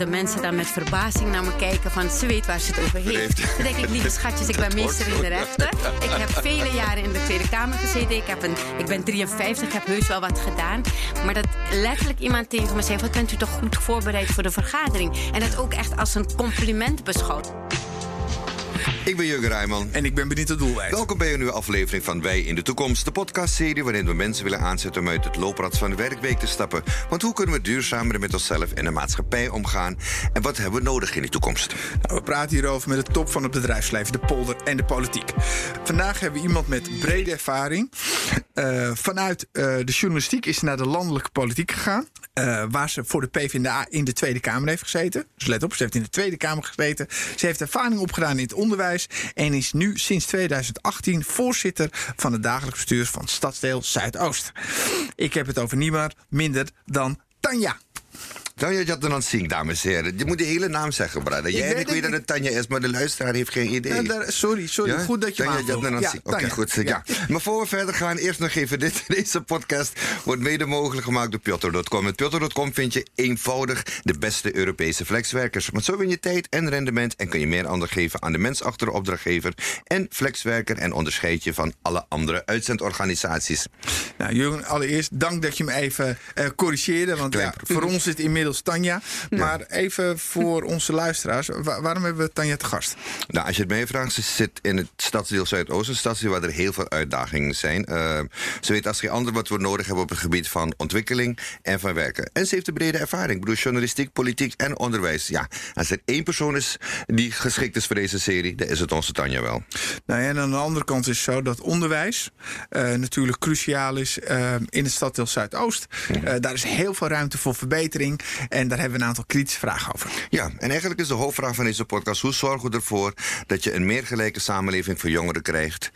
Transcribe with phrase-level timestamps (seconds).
[0.00, 2.98] de mensen dan met verbazing naar me kijken van ze weet waar ze het over
[2.98, 3.36] heeft.
[3.56, 5.68] Dan denk ik, lieve schatjes, ik ben meester in de rechten.
[6.02, 8.16] Ik heb vele jaren in de Tweede Kamer gezeten.
[8.16, 10.82] Ik, heb een, ik ben 53, ik heb heus wel wat gedaan.
[11.24, 14.50] Maar dat letterlijk iemand tegen me zegt, wat bent u toch goed voorbereid voor de
[14.50, 15.16] vergadering?
[15.32, 17.52] En dat ook echt als een compliment beschouwt.
[19.10, 19.88] Ik ben Jurgen Rijman.
[19.92, 20.90] En ik ben Benito Doelwijk.
[20.90, 23.04] Welkom bij een nieuwe aflevering van Wij in de Toekomst.
[23.04, 26.46] De podcastserie waarin we mensen willen aanzetten om uit het looprad van de werkweek te
[26.46, 26.82] stappen.
[27.08, 29.98] Want hoe kunnen we duurzamer met onszelf en de maatschappij omgaan?
[30.32, 31.74] En wat hebben we nodig in de toekomst?
[32.02, 35.32] Nou, we praten hierover met de top van het bedrijfsleven, de polder en de politiek.
[35.84, 37.92] Vandaag hebben we iemand met brede ervaring.
[38.54, 42.08] Uh, vanuit uh, de journalistiek is ze naar de landelijke politiek gegaan.
[42.34, 45.26] Uh, waar ze voor de PvdA in de Tweede Kamer heeft gezeten.
[45.36, 47.06] Dus let op, ze heeft in de Tweede Kamer gezeten.
[47.36, 48.99] Ze heeft ervaring opgedaan in het onderwijs.
[49.34, 54.52] En is nu sinds 2018 voorzitter van het dagelijks bestuur van Stadsdeel Zuidoost.
[55.14, 57.78] Ik heb het over niemand minder dan Tanja.
[58.60, 60.18] Tanja Jatanansing, dames en heren.
[60.18, 61.50] Je moet de hele naam zeggen, brother.
[61.50, 63.94] Jij en ik weet dat het Tanja is, maar de luisteraar heeft geen idee.
[63.94, 64.92] Ja, daar, sorry, sorry.
[64.92, 64.98] Ja?
[64.98, 66.12] Goed dat je Tanja Jatanansing.
[66.12, 66.72] Ja, Oké, okay, goed.
[66.84, 67.04] Ja.
[67.28, 69.04] Maar voor we verder gaan, eerst nog even dit.
[69.16, 72.04] Deze podcast wordt mede mogelijk gemaakt door Piotr.com.
[72.04, 75.68] Met Piotr.com vind je eenvoudig de beste Europese flexwerkers.
[75.68, 78.38] Want zo win je tijd en rendement en kun je meer aandacht geven aan de
[78.38, 83.66] mens achter de opdrachtgever en flexwerker en onderscheid je van alle andere uitzendorganisaties.
[84.18, 87.16] Nou, Jurgen, allereerst dank dat je me even uh, corrigeerde.
[87.16, 89.00] Want ja, voor ons is het inmiddels Tanja.
[89.30, 91.48] Maar even voor onze luisteraars.
[91.62, 92.96] waarom hebben we Tanja te gast?
[93.28, 95.88] Nou, als je het mij vraagt, ze zit in het stadsdeel Zuidoost.
[95.88, 97.86] Een stadsdeel waar er heel veel uitdagingen zijn.
[97.90, 98.20] Uh,
[98.60, 101.80] ze weet als geen ander wat we nodig hebben op het gebied van ontwikkeling en
[101.80, 102.30] van werken.
[102.32, 103.32] En ze heeft een brede ervaring.
[103.32, 105.26] Ik bedoel, journalistiek, politiek en onderwijs.
[105.26, 106.76] Ja, als er één persoon is
[107.06, 109.62] die geschikt is voor deze serie, dan is het onze Tanja wel.
[110.06, 112.30] Nou ja, en aan de andere kant is het zo dat onderwijs
[112.70, 115.86] uh, natuurlijk cruciaal is uh, in het stadsdeel Zuidoost.
[116.22, 116.38] Ja.
[116.38, 118.20] daar is heel veel ruimte voor verbetering.
[118.48, 120.10] En daar hebben we een aantal kritische vragen over.
[120.30, 123.14] Ja, en eigenlijk is de hoofdvraag van deze podcast: hoe zorgen we ervoor
[123.46, 125.90] dat je een meer gelijke samenleving voor jongeren krijgt?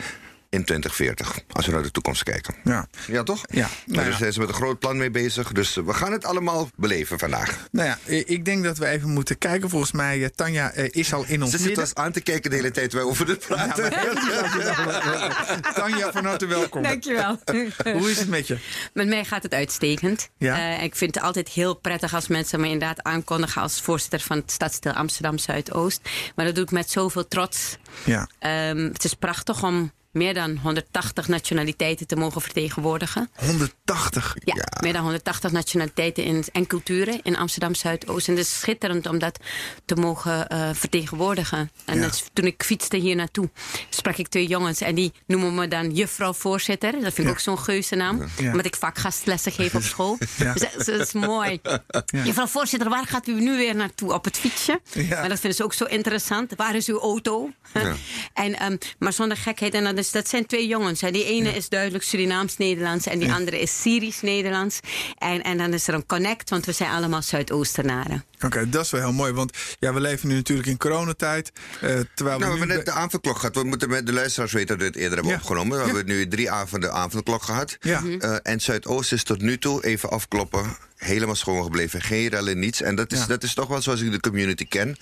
[0.54, 1.38] In 2040.
[1.52, 2.54] Als we naar de toekomst kijken.
[2.64, 3.44] Ja, ja toch?
[3.46, 3.68] Ja.
[3.86, 5.52] Nou Daar zijn ze met een groot plan mee bezig.
[5.52, 7.66] Dus we gaan het allemaal beleven vandaag.
[7.70, 9.70] Nou ja, ik denk dat we even moeten kijken.
[9.70, 12.50] Volgens mij, uh, Tanja uh, is al in ons Ze zit ons aan te kijken
[12.50, 13.90] de hele tijd wij over dit praten.
[13.90, 16.82] Ja, Tanja, van harte welkom.
[16.82, 17.38] Dankjewel.
[17.98, 18.58] Hoe is het met je?
[18.92, 20.28] Met mij gaat het uitstekend.
[20.38, 20.76] Ja?
[20.76, 24.36] Uh, ik vind het altijd heel prettig als mensen me inderdaad aankondigen als voorzitter van
[24.36, 26.00] het stadsdeel Amsterdam Zuidoost.
[26.34, 27.76] Maar dat doe ik met zoveel trots.
[28.04, 28.28] Ja.
[28.70, 33.30] Um, het is prachtig om meer dan 180 nationaliteiten te mogen vertegenwoordigen.
[33.34, 34.36] 180?
[34.44, 34.64] Ja, ja.
[34.80, 38.28] meer dan 180 nationaliteiten in, en culturen in Amsterdam Zuidoost.
[38.28, 39.38] En het is schitterend om dat
[39.84, 41.70] te mogen uh, vertegenwoordigen.
[41.84, 42.06] En ja.
[42.06, 43.50] dus, toen ik fietste hier naartoe,
[43.90, 44.80] sprak ik twee jongens.
[44.80, 46.92] En die noemen me dan juffrouw voorzitter.
[46.92, 47.30] Dat vind ik ja.
[47.30, 48.24] ook zo'n geuze naam.
[48.38, 50.18] Omdat ik vakgastlessen geef op school.
[50.54, 51.60] dus dat is mooi.
[52.24, 54.12] Juffrouw voorzitter, waar gaat u nu weer naartoe?
[54.12, 54.80] Op het fietsje?
[55.08, 56.54] Maar dat vinden ze ook zo interessant.
[56.56, 57.50] Waar is uw auto?
[58.34, 59.74] en, um, maar zonder gekheid.
[59.74, 61.00] En dan dus dat zijn twee jongens.
[61.00, 61.10] Hè.
[61.10, 61.54] Die ene ja.
[61.54, 63.34] is duidelijk Surinaams-Nederlands en die ja.
[63.34, 64.80] andere is Syrisch-Nederlands.
[65.18, 68.24] En, en dan is er een connect, want we zijn allemaal Zuidoostenaren.
[68.44, 69.32] Oké, okay, dat is wel heel mooi.
[69.32, 71.52] Want ja, we leven nu natuurlijk in coronatijd.
[71.74, 73.54] Uh, terwijl nou, we, we hebben net de avondklok gehad.
[73.54, 75.38] We moeten met de luisteraars weten dat we het eerder hebben ja.
[75.38, 75.78] opgenomen.
[75.78, 77.76] We hebben nu drie avonden avondklok gehad.
[77.80, 78.02] Ja.
[78.02, 82.02] Uh, en Zuidoost is tot nu toe, even afkloppen, helemaal schoon gebleven.
[82.02, 82.82] Geen rellen, niets.
[82.82, 83.26] En dat is, ja.
[83.26, 84.96] dat is toch wel zoals ik de community ken.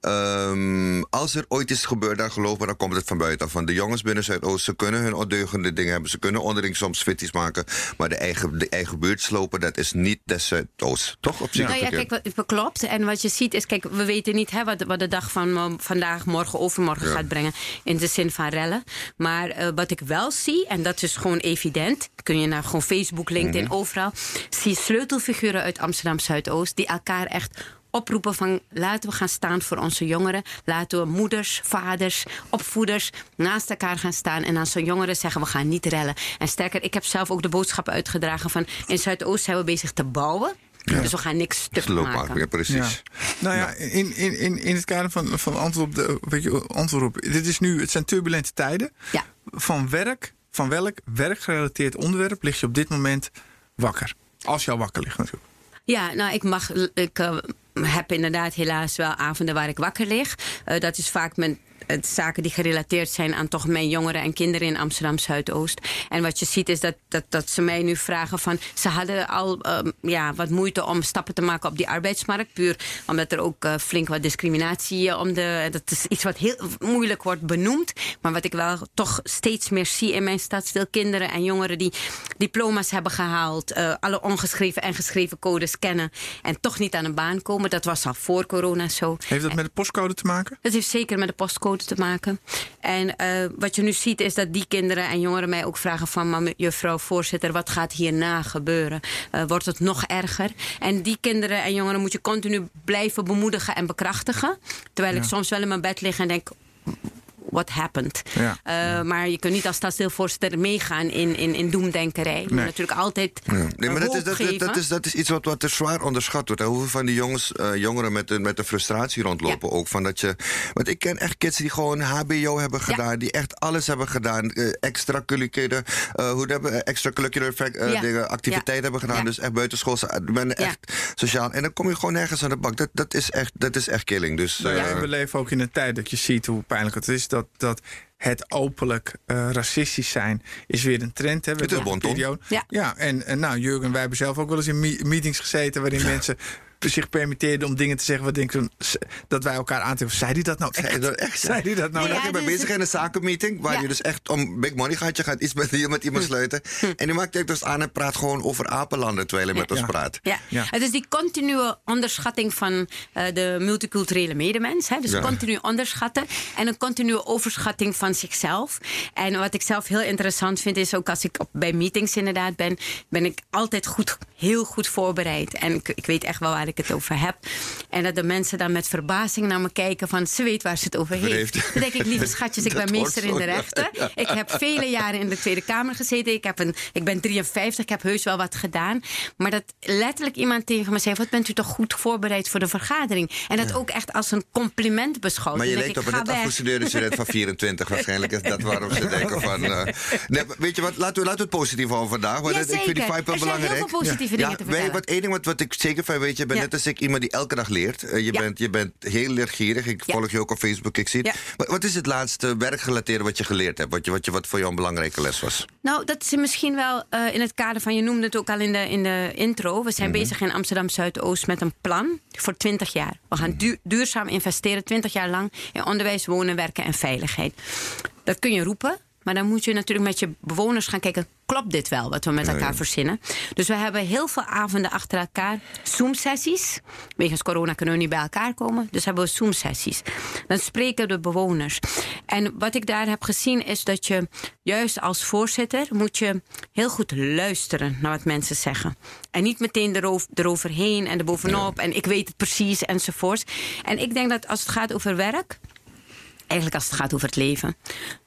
[0.00, 3.52] Um, als er ooit is gebeurd, dan geloof me, dan komt het van buiten af.
[3.52, 6.10] Want de jongens binnen Zuidoost, ze kunnen hun ondeugende dingen hebben.
[6.10, 7.64] Ze kunnen onderling soms fitties maken.
[7.96, 11.16] Maar de eigen, de eigen buurt slopen, dat is niet des Zuidoost.
[11.20, 11.40] Toch?
[11.40, 12.83] Op zich nou ja, kijk, wat, klopt.
[12.84, 15.78] En wat je ziet is, kijk, we weten niet hè, wat, wat de dag van
[15.80, 17.14] vandaag, morgen, overmorgen ja.
[17.14, 17.52] gaat brengen.
[17.82, 18.84] In de zin van rellen.
[19.16, 22.08] Maar uh, wat ik wel zie, en dat is gewoon evident.
[22.22, 23.78] Kun je naar gewoon Facebook, LinkedIn, mm -hmm.
[23.78, 24.12] overal.
[24.48, 26.76] Zie sleutelfiguren uit Amsterdam Zuidoost.
[26.76, 27.62] die elkaar echt
[27.94, 30.42] oproepen van laten we gaan staan voor onze jongeren.
[30.64, 34.42] Laten we moeders, vaders, opvoeders naast elkaar gaan staan.
[34.42, 36.14] En aan zo'n jongeren zeggen we gaan niet rellen.
[36.38, 39.92] En sterker, ik heb zelf ook de boodschap uitgedragen van in Zuidoost zijn we bezig
[39.92, 40.52] te bouwen.
[40.84, 41.00] Ja.
[41.00, 42.38] Dus we gaan niks stuk maken.
[42.38, 42.74] Ja, precies.
[42.74, 42.88] Ja.
[43.38, 46.64] Nou ja, in, in, in, in het kader van, van antwoord op de weet je,
[46.66, 47.20] antwoord op.
[47.20, 48.90] Dit is nu, het zijn turbulente tijden.
[49.12, 49.24] Ja.
[49.44, 53.30] Van werk, van welk werkgerelateerd onderwerp lig je op dit moment
[53.74, 54.14] wakker?
[54.42, 55.44] Als je al wakker ligt natuurlijk.
[55.84, 56.72] Ja, nou, ik mag.
[56.94, 57.36] Ik uh,
[57.80, 60.34] heb inderdaad helaas wel avonden waar ik wakker lig.
[60.68, 64.32] Uh, dat is vaak mijn het zaken die gerelateerd zijn aan toch mijn jongeren en
[64.32, 65.80] kinderen in Amsterdam Zuidoost.
[66.08, 68.58] En wat je ziet is dat, dat, dat ze mij nu vragen van.
[68.74, 72.52] Ze hadden al ehm, ja, wat moeite om stappen te maken op die arbeidsmarkt.
[72.52, 72.76] Puur
[73.06, 75.68] omdat er ook uh, flink wat discriminatie om de.
[75.70, 77.92] Dat is iets wat heel moeilijk wordt benoemd.
[78.20, 80.68] Maar wat ik wel toch steeds meer zie in mijn stad.
[80.68, 81.92] Veel kinderen en jongeren die
[82.36, 83.76] diploma's hebben gehaald.
[83.76, 86.10] Uh, alle ongeschreven en geschreven codes kennen.
[86.42, 87.70] En toch niet aan een baan komen.
[87.70, 89.16] Dat was al voor corona zo.
[89.26, 90.58] Heeft dat met de postcode te maken?
[90.60, 92.40] Dat heeft zeker met de postcode te maken.
[92.80, 96.06] En uh, wat je nu ziet is dat die kinderen en jongeren mij ook vragen
[96.06, 96.52] van...
[96.56, 99.00] juffrouw voorzitter, wat gaat hierna gebeuren?
[99.32, 100.50] Uh, wordt het nog erger?
[100.80, 104.58] En die kinderen en jongeren moet je continu blijven bemoedigen en bekrachtigen.
[104.92, 105.22] Terwijl ja.
[105.22, 106.48] ik soms wel in mijn bed lig en denk
[107.54, 108.22] what happened.
[108.32, 108.58] Ja.
[108.98, 112.40] Uh, maar je kunt niet als stadsdeelvoorzitter meegaan in, in, in doemdenkerij.
[112.40, 112.54] Je nee.
[112.54, 113.66] moet natuurlijk altijd ja.
[113.76, 116.02] nee, maar dat is, dat, dat, dat, is, dat is iets wat, wat er zwaar
[116.02, 116.62] onderschat wordt.
[116.62, 119.74] Hoeveel van die jongens, uh, jongeren met de, met de frustratie rondlopen ja.
[119.74, 119.88] ook.
[119.88, 120.36] Van dat je,
[120.72, 123.18] want ik ken echt kids die gewoon HBO hebben gedaan.
[123.18, 124.50] Die echt alles hebben gedaan.
[124.54, 127.54] Uh, extracurricular, hoe hebben extracurricular
[128.00, 129.24] dingen, activiteiten hebben gedaan.
[129.24, 131.52] Dus echt buitenschoolse, ben echt sociaal.
[131.52, 132.76] En dan kom je gewoon nergens aan de bak.
[132.76, 134.36] Dat, dat, is, echt, dat is echt killing.
[134.36, 137.28] Dus, ja, we leven ook in een tijd dat je ziet hoe pijnlijk het is
[137.28, 137.80] dat dat,
[138.16, 141.46] het openlijk uh, racistisch zijn is weer een trend.
[141.46, 141.52] Hè.
[141.52, 141.84] Het is een
[142.48, 142.64] Ja.
[142.68, 146.00] ja, en, en nou, Jurgen, wij hebben zelf ook wel eens in meetings gezeten waarin
[146.00, 146.06] ja.
[146.06, 146.36] mensen
[146.90, 148.70] zich permitteerde om dingen te zeggen wat denken
[149.28, 150.18] dat wij elkaar aantreffen.
[150.18, 150.88] Zei hij dat nou echt?
[150.88, 151.40] Zei dat echt?
[151.40, 152.08] Zei hij dat nou?
[152.08, 153.80] Ja, ja, ik ben bezig in een zakenmeeting waar ja.
[153.80, 155.16] je dus echt om big money gaat.
[155.16, 156.60] Je gaat iets met, met iemand sluiten.
[156.80, 156.86] Hm.
[156.96, 160.18] En die maakt dus aan en praat gewoon over apenlanden terwijl hij met ons praat.
[160.22, 160.38] Ja.
[160.48, 160.66] ja.
[160.70, 162.86] Het is die continue onderschatting van uh,
[163.34, 164.88] de multiculturele medemens.
[164.88, 165.00] Hè?
[165.00, 166.26] Dus continu onderschatten
[166.56, 168.78] en een continue overschatting van zichzelf.
[169.14, 172.56] En wat ik zelf heel interessant vind is ook als ik op, bij meetings inderdaad
[172.56, 172.76] ben,
[173.08, 175.54] ben ik altijd goed, heel goed voorbereid.
[175.54, 177.36] En ik, ik weet echt wel waar ik het over heb.
[177.90, 180.84] En dat de mensen dan met verbazing naar me kijken van ze weet waar ze
[180.84, 181.52] het over heeft.
[181.72, 183.88] Dan denk ik, lieve schatjes, ik ben meester in de rechten.
[183.92, 184.10] Ja.
[184.14, 186.32] Ik heb vele jaren in de Tweede Kamer gezeten.
[186.32, 189.02] Ik, heb een, ik ben 53, ik heb heus wel wat gedaan.
[189.36, 192.68] Maar dat letterlijk iemand tegen me zei, wat bent u toch goed voorbereid voor de
[192.68, 193.30] vergadering?
[193.48, 193.74] En dat ja.
[193.74, 195.56] ook echt als een compliment beschouwt.
[195.56, 198.32] Maar je lijkt op een net afgestudeerde student van 24 waarschijnlijk.
[198.32, 199.64] Is dat waarom ze denken van...
[199.64, 199.82] Uh,
[200.28, 202.40] nee, weet je wat, laten we, laten we het positief houden vandaag.
[202.40, 203.72] Want ja, ik vind die vibe wel belangrijk.
[203.72, 204.92] heel veel positieve dingen te vertellen.
[204.92, 207.20] Wat één ding wat, wat ik zeker van weet, je bent net als ik iemand
[207.20, 208.02] die elke dag leert.
[208.02, 209.86] Uh, je, bent, je bent heel leergierig.
[209.86, 210.98] Ik volg je ook op Facebook.
[210.98, 213.90] Ik zie wat, is het laatste werkgelateerde wat je geleerd hebt?
[213.90, 215.64] Wat, je, wat, je, wat voor jou een belangrijke les was?
[215.80, 217.94] Nou, dat is misschien wel uh, in het kader van...
[217.94, 219.82] je noemde het ook al in de, in de intro.
[219.82, 220.22] We zijn mm -hmm.
[220.22, 223.16] bezig in Amsterdam Zuidoost met een plan voor 20 jaar.
[223.28, 225.52] We gaan du duurzaam investeren 20 jaar lang...
[225.72, 227.54] in onderwijs, wonen, werken en veiligheid.
[228.24, 228.98] Dat kun je roepen.
[229.24, 231.26] Maar dan moet je natuurlijk met je bewoners gaan kijken...
[231.46, 233.20] klopt dit wel, wat we met elkaar verzinnen?
[233.54, 235.60] Dus we hebben heel veel avonden achter elkaar.
[235.82, 236.80] Zoom-sessies.
[237.16, 238.88] Wegens corona kunnen we niet bij elkaar komen.
[238.90, 240.02] Dus hebben we Zoom-sessies.
[240.46, 241.78] Dan spreken de bewoners.
[242.26, 244.28] En wat ik daar heb gezien is dat je...
[244.62, 246.42] juist als voorzitter moet je
[246.72, 247.98] heel goed luisteren...
[248.00, 248.96] naar wat mensen zeggen.
[249.30, 251.76] En niet meteen erover, eroverheen en erbovenop...
[251.76, 251.82] Ja.
[251.82, 253.44] en ik weet het precies enzovoorts.
[253.82, 255.58] En ik denk dat als het gaat over werk
[256.46, 257.76] eigenlijk als het gaat over het leven.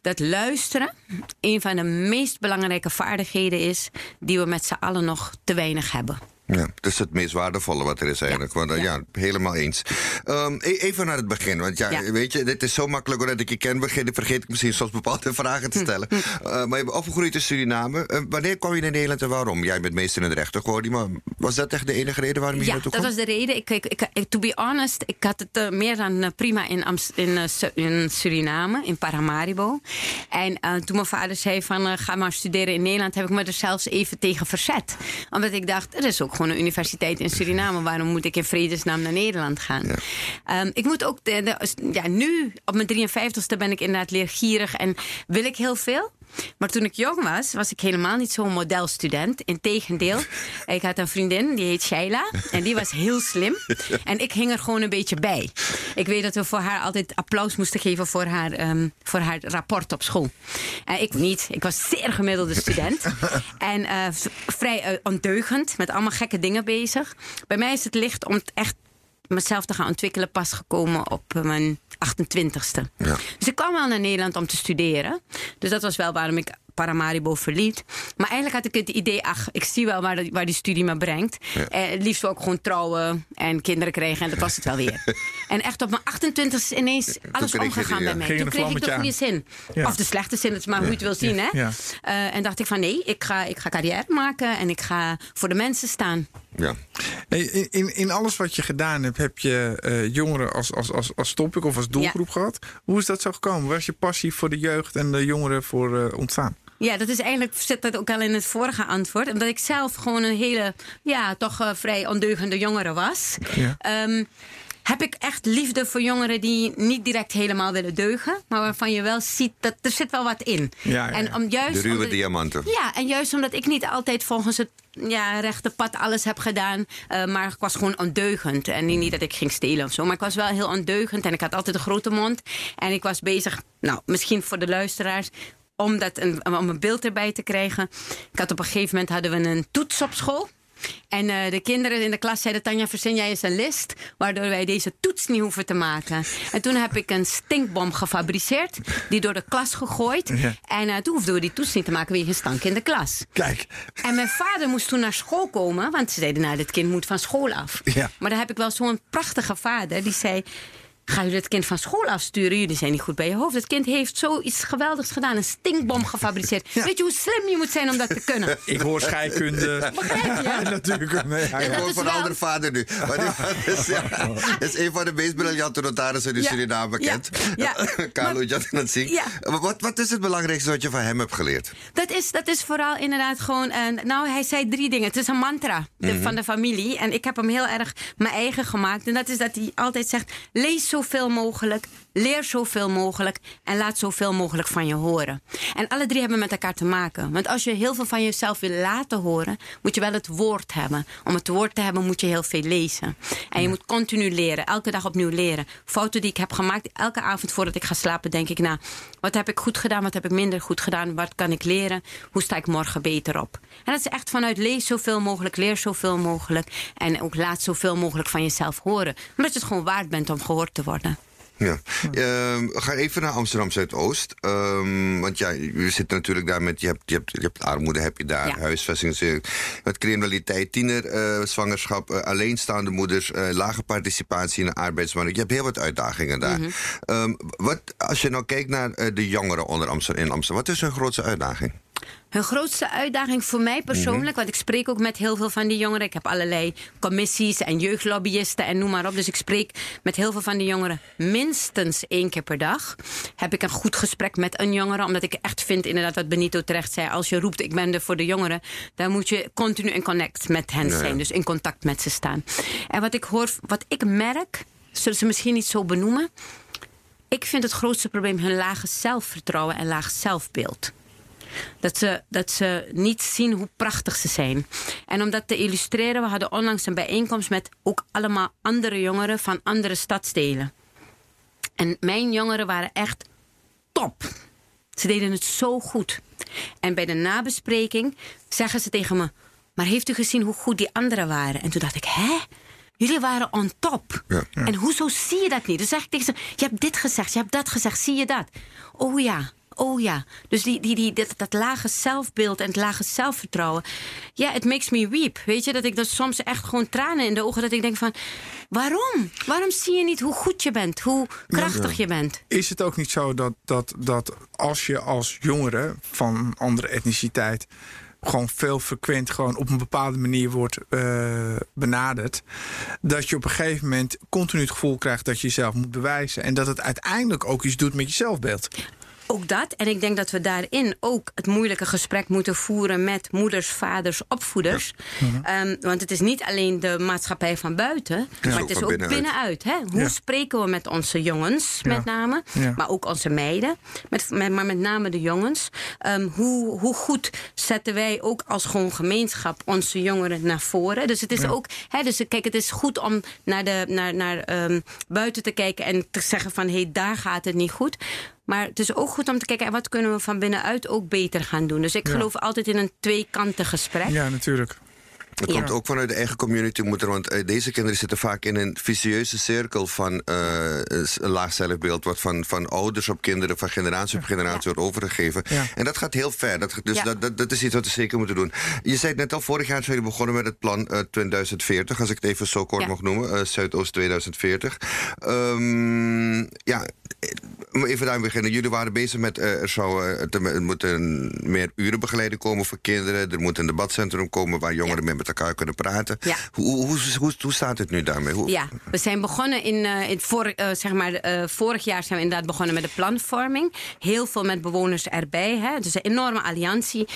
[0.01, 0.93] Dat luisteren
[1.39, 5.91] een van de meest belangrijke vaardigheden is die we met z'n allen nog te weinig
[5.91, 6.35] hebben.
[6.47, 8.53] Ja, het is het meest waardevolle wat er is eigenlijk.
[8.53, 8.83] Ja, want, ja.
[8.93, 9.81] ja helemaal eens.
[10.25, 11.59] Um, even naar het begin.
[11.59, 13.79] Want ja, ja, weet je, dit is zo makkelijk doordat ik je ken.
[13.79, 16.07] Begin, vergeet ik misschien soms bepaalde vragen te stellen.
[16.11, 18.03] Uh, maar je bent opgegroeid in Suriname.
[18.07, 19.63] Uh, wanneer kwam je naar Nederland en waarom?
[19.63, 20.91] Jij bent meester in de rechten geworden.
[20.91, 21.07] Maar
[21.37, 23.03] was dat echt de enige reden waarom je ja, naartoe kwam?
[23.03, 23.55] dat was de reden.
[23.55, 27.11] Ik, ik, ik, to be honest, ik had het uh, meer dan prima in, Amst
[27.15, 27.39] in,
[27.73, 29.79] in, Suriname, in Paramaribo.
[30.29, 33.15] En toen mijn vader zei van ga maar studeren in Nederland...
[33.15, 34.97] heb ik me er zelfs even tegen verzet.
[35.29, 37.81] Omdat ik dacht, er is ook gewoon een universiteit in Suriname.
[37.81, 39.83] Waarom moet ik in vredesnaam naar Nederland gaan?
[40.45, 40.61] Ja.
[40.61, 44.75] Um, ik moet ook, de, de, ja, nu op mijn 53ste ben ik inderdaad leergierig
[44.75, 44.95] en
[45.27, 46.11] wil ik heel veel.
[46.57, 49.41] Maar toen ik jong was, was ik helemaal niet zo'n modelstudent.
[49.41, 50.19] Integendeel,
[50.65, 52.31] ik had een vriendin, die heet Shaila.
[52.51, 53.55] En die was heel slim.
[54.03, 55.49] En ik hing er gewoon een beetje bij.
[55.95, 59.37] Ik weet dat we voor haar altijd applaus moesten geven voor haar, um, voor haar
[59.41, 60.29] rapport op school.
[60.85, 61.47] En ik niet.
[61.49, 63.05] Ik was zeer gemiddelde student.
[63.57, 64.07] En uh,
[64.47, 67.15] vrij uh, ondeugend, met allemaal gekke dingen bezig.
[67.47, 68.75] Bij mij is het licht om echt
[69.27, 72.81] mezelf te gaan ontwikkelen pas gekomen op mijn 28ste.
[72.97, 73.15] Ja.
[73.37, 75.21] Dus ik kwam wel naar Nederland om te studeren.
[75.59, 77.83] Dus dat was wel waarom ik Paramaribo verliet.
[78.17, 80.83] Maar eigenlijk had ik het idee, ach, ik zie wel waar, de, waar die studie
[80.83, 81.37] me brengt.
[81.53, 81.67] Ja.
[81.67, 85.03] Eh, het liefst ook gewoon trouwen en kinderen krijgen en dat was het wel weer.
[85.47, 88.37] en echt op mijn 28 is ineens alles omgegaan bij mij.
[88.37, 89.45] Toen kreeg ik de goede zin.
[89.73, 89.87] Ja.
[89.87, 91.39] Of de slechte zin, het is maar hoe je het wil zien.
[91.39, 91.49] Hè?
[91.53, 91.69] Uh,
[92.35, 95.49] en dacht ik van nee, ik ga, ik ga carrière maken en ik ga voor
[95.49, 96.27] de mensen staan.
[96.57, 96.73] Ja.
[97.29, 101.11] In, in, in alles wat je gedaan hebt, heb je uh, jongeren als, als, als,
[101.15, 102.59] als topic of als doelgroep gehad.
[102.83, 103.67] Hoe is dat zo gekomen?
[103.67, 106.55] Waar is je passie voor de jeugd en de jongeren voor uh, ontstaan?
[106.77, 109.31] Ja, dat is eigenlijk, zit dat ook al in het vorige antwoord.
[109.31, 113.37] Omdat ik zelf gewoon een hele, ja, toch uh, vrij ondeugende jongere was.
[113.55, 114.03] Ja.
[114.03, 114.27] Um,
[114.83, 119.01] heb ik echt liefde voor jongeren die niet direct helemaal willen deugen, maar waarvan je
[119.01, 120.71] wel ziet dat er zit wel wat in.
[120.81, 122.63] Ja, ja, En om juist de ruwe omdat, diamanten.
[122.65, 124.69] Ja, en juist omdat ik niet altijd volgens het
[125.07, 128.67] ja, rechte pad alles heb gedaan, uh, maar ik was gewoon ondeugend.
[128.67, 131.33] En niet dat ik ging stelen of zo, maar ik was wel heel ondeugend en
[131.33, 132.41] ik had altijd een grote mond.
[132.75, 135.29] En ik was bezig, nou, misschien voor de luisteraars,
[135.75, 137.89] om, dat een, om een beeld erbij te krijgen.
[138.31, 140.49] Ik had op een gegeven moment hadden we een toets op school.
[141.09, 143.93] En uh, de kinderen in de klas zeiden: Tanja, verzin jij eens een list.
[144.17, 146.23] Waardoor wij deze toets niet hoeven te maken.
[146.51, 148.77] En toen heb ik een stinkbom gefabriceerd.
[149.09, 150.31] Die door de klas gegooid.
[150.35, 150.53] Ja.
[150.67, 153.25] En uh, toen hoefden we die toets niet te maken wegens stank in de klas.
[153.33, 153.65] Kijk.
[154.03, 155.91] En mijn vader moest toen naar school komen.
[155.91, 157.81] Want ze zeiden: Nou, dit kind moet van school af.
[157.83, 158.09] Ja.
[158.19, 160.03] Maar dan heb ik wel zo'n prachtige vader.
[160.03, 160.43] Die zei:
[161.09, 162.59] Ga je het kind van school afsturen?
[162.59, 163.55] Jullie zijn niet goed bij je hoofd.
[163.55, 165.35] Het kind heeft zoiets geweldigs gedaan.
[165.35, 166.73] Een stinkbom gefabriceerd.
[166.73, 168.57] Weet je hoe slim je moet zijn om dat te kunnen?
[168.65, 169.91] Ik hoor scheikunde.
[169.95, 170.69] Begrijp je?
[170.69, 171.25] Natuurlijk.
[171.25, 172.87] Nee, ja, Ik hoor van een andere vader nu.
[173.07, 173.35] Maar
[173.65, 174.03] is, ja,
[174.59, 177.29] is een van de meest briljante notarissen in Suriname bekend.
[177.55, 177.75] Ja.
[178.13, 179.09] Carlo Jatanatsing.
[179.09, 179.23] Ja.
[179.39, 181.71] Wat, wat is het belangrijkste wat je van hem hebt geleerd?
[181.93, 183.69] Dat is, dat is vooral inderdaad gewoon...
[183.69, 185.07] Uh, nou, hij zei drie dingen.
[185.07, 186.21] Het is een mantra de, mm -hmm.
[186.21, 186.97] van de familie.
[186.97, 189.07] En ik heb hem heel erg mijn eigen gemaakt.
[189.07, 190.31] En dat is dat hij altijd zegt...
[190.53, 191.87] Lees zo zoveel mogelijk,
[192.17, 195.41] leer zoveel mogelijk en laat zoveel mogelijk van je horen.
[195.75, 197.31] En alle drie hebben met elkaar te maken.
[197.31, 200.73] Want als je heel veel van jezelf wil laten horen, moet je wel het woord
[200.73, 201.05] hebben.
[201.23, 203.17] Om het woord te hebben moet je heel veel lezen.
[203.49, 205.67] En je moet continu leren, elke dag opnieuw leren.
[205.85, 208.79] Fouten die ik heb gemaakt, elke avond voordat ik ga slapen, denk ik na: nou,
[209.19, 212.03] wat heb ik goed gedaan, wat heb ik minder goed gedaan, wat kan ik leren,
[212.31, 213.59] hoe sta ik morgen beter op.
[213.61, 217.95] En dat is echt vanuit lees zoveel mogelijk, leer zoveel mogelijk en ook laat zoveel
[217.95, 219.15] mogelijk van jezelf horen.
[219.37, 221.17] Omdat je het gewoon waard bent om gehoord te worden.
[221.57, 221.79] Ja.
[222.11, 224.35] Uh, ga even naar Amsterdam Zuidoost.
[224.41, 226.81] Um, want ja, je zit natuurlijk daar met.
[226.81, 228.59] Je hebt, je hebt, je hebt armoede, heb je daar, ja.
[228.59, 229.43] huisvesting,
[229.83, 235.31] met criminaliteit, tienerzwangerschap, uh, uh, alleenstaande moeders, lage participatie in de arbeidsmarkt.
[235.31, 236.59] Je hebt heel wat uitdagingen daar.
[236.59, 236.71] Mm
[237.05, 237.15] -hmm.
[237.15, 240.81] um, wat, als je nou kijkt naar de jongeren onder Amsterdam, in Amsterdam, wat is
[240.81, 241.71] hun grootste uitdaging?
[242.29, 244.35] Hun grootste uitdaging voor mij persoonlijk, mhm.
[244.35, 246.05] want ik spreek ook met heel veel van die jongeren.
[246.05, 249.15] Ik heb allerlei commissies en jeugdlobbyisten en noem maar op.
[249.15, 249.71] Dus ik spreek
[250.03, 252.95] met heel veel van die jongeren minstens één keer per dag.
[253.35, 256.61] Heb ik een goed gesprek met een jongere, omdat ik echt vind, inderdaad, wat Benito
[256.61, 257.09] terecht zei.
[257.09, 258.61] Als je roept, ik ben er voor de jongeren,
[258.95, 261.17] dan moet je continu in connect met hen zijn.
[261.17, 262.43] Dus in contact met ze staan.
[262.87, 266.29] En wat ik hoor, wat ik merk, zullen ze misschien niet zo benoemen.
[267.27, 270.91] Ik vind het grootste probleem hun lage zelfvertrouwen en laag zelfbeeld.
[271.79, 274.67] Dat ze, dat ze niet zien hoe prachtig ze zijn.
[275.05, 279.39] En om dat te illustreren, we hadden onlangs een bijeenkomst met ook allemaal andere jongeren
[279.39, 280.73] van andere stadsdelen.
[281.75, 283.25] En mijn jongeren waren echt
[283.91, 284.23] top.
[284.91, 286.19] Ze deden het zo goed.
[286.79, 288.17] En bij de nabespreking
[288.49, 289.31] zeggen ze tegen me:
[289.73, 291.61] Maar heeft u gezien hoe goed die anderen waren?
[291.61, 292.37] En toen dacht ik: Hè?
[292.97, 294.23] Jullie waren on top.
[294.27, 294.65] Ja, ja.
[294.65, 295.77] En hoezo zie je dat niet?
[295.77, 298.25] Dan zeg ik tegen ze: Je hebt dit gezegd, je hebt dat gezegd, zie je
[298.25, 298.45] dat?
[298.93, 299.51] Oh ja.
[299.77, 303.83] Oh ja, dus die, die, die, dat, dat lage zelfbeeld en het lage zelfvertrouwen.
[304.33, 305.39] Ja, it makes me weep.
[305.45, 307.61] Weet je, dat ik dat soms echt gewoon tranen in de ogen.
[307.61, 308.13] Dat ik denk van,
[308.69, 309.31] waarom?
[309.45, 310.99] Waarom zie je niet hoe goed je bent?
[310.99, 312.43] Hoe krachtig je bent?
[312.47, 317.67] Is het ook niet zo dat, dat, dat als je als jongere van andere etniciteit
[318.21, 322.43] gewoon veel frequent gewoon op een bepaalde manier wordt uh, benaderd.
[323.01, 326.43] Dat je op een gegeven moment continu het gevoel krijgt dat je jezelf moet bewijzen.
[326.43, 328.67] En dat het uiteindelijk ook iets doet met je zelfbeeld.
[329.27, 329.73] Ook dat.
[329.73, 334.21] En ik denk dat we daarin ook het moeilijke gesprek moeten voeren met moeders, vaders,
[334.27, 334.93] opvoeders.
[335.43, 335.61] Ja.
[335.61, 338.49] Um, want het is niet alleen de maatschappij van buiten, ja.
[338.49, 339.13] maar het is ook binnenuit.
[339.13, 339.75] binnenuit hè?
[339.91, 340.07] Hoe ja.
[340.07, 342.43] spreken we met onze jongens, met name,
[342.75, 343.77] maar ook onze meiden,
[344.09, 345.69] met, met, maar met name de jongens.
[346.07, 351.07] Um, hoe, hoe goed zetten wij ook als gewoon gemeenschap onze jongeren naar voren?
[351.07, 354.63] Dus het is ook, hè, dus kijk, het is goed om naar, de, naar, naar
[354.69, 357.97] um, buiten te kijken en te zeggen van hé, hey, daar gaat het niet goed.
[358.47, 361.43] Maar het is ook goed om te kijken, wat kunnen we van binnenuit ook beter
[361.43, 361.81] gaan doen.
[361.81, 364.09] Dus ik geloof altijd in een tweekantig gesprek.
[364.09, 364.77] Ja, natuurlijk.
[365.37, 368.55] Het komt ook vanuit de eigen community moeten, want uh, deze kinderen zitten vaak in
[368.55, 373.69] een vicieuze cirkel van uh, een laag zelfbeeld, wat van, van ouders op kinderen, van
[373.69, 375.43] generatie op generatie wordt overgegeven.
[375.75, 376.59] En dat gaat heel ver.
[376.59, 378.51] Dat, dus dat, dat, dat, is iets wat we zeker moeten doen.
[378.83, 382.09] Je zei het net al, vorig jaar zijn we begonnen met het plan 2040, als
[382.09, 384.77] ik het even zo kort mag noemen, Zuidoost 2040.
[385.27, 386.85] Um, ja,
[387.71, 388.51] even daar beginnen.
[388.51, 393.31] Jullie waren bezig met uh, er, zou, uh, er moeten meer urenbegeleiding komen voor kinderen.
[393.31, 396.17] Er moet een debatcentrum komen waar jongeren mee met elkaar kunnen praten.
[396.19, 396.35] Ja.
[396.51, 398.33] Hoe, hoe, hoe, hoe staat het nu daarmee?
[398.33, 402.03] Hoe, Ja, we zijn begonnen in, eh, in voor, eh, zeg maar, eh, vorig jaar
[402.03, 403.73] zijn we inderdaad begonnen met de planvorming.
[403.99, 405.57] Heel veel met bewoners erbij.
[405.57, 405.79] Hè.
[405.79, 407.07] Dus een enorme alliantie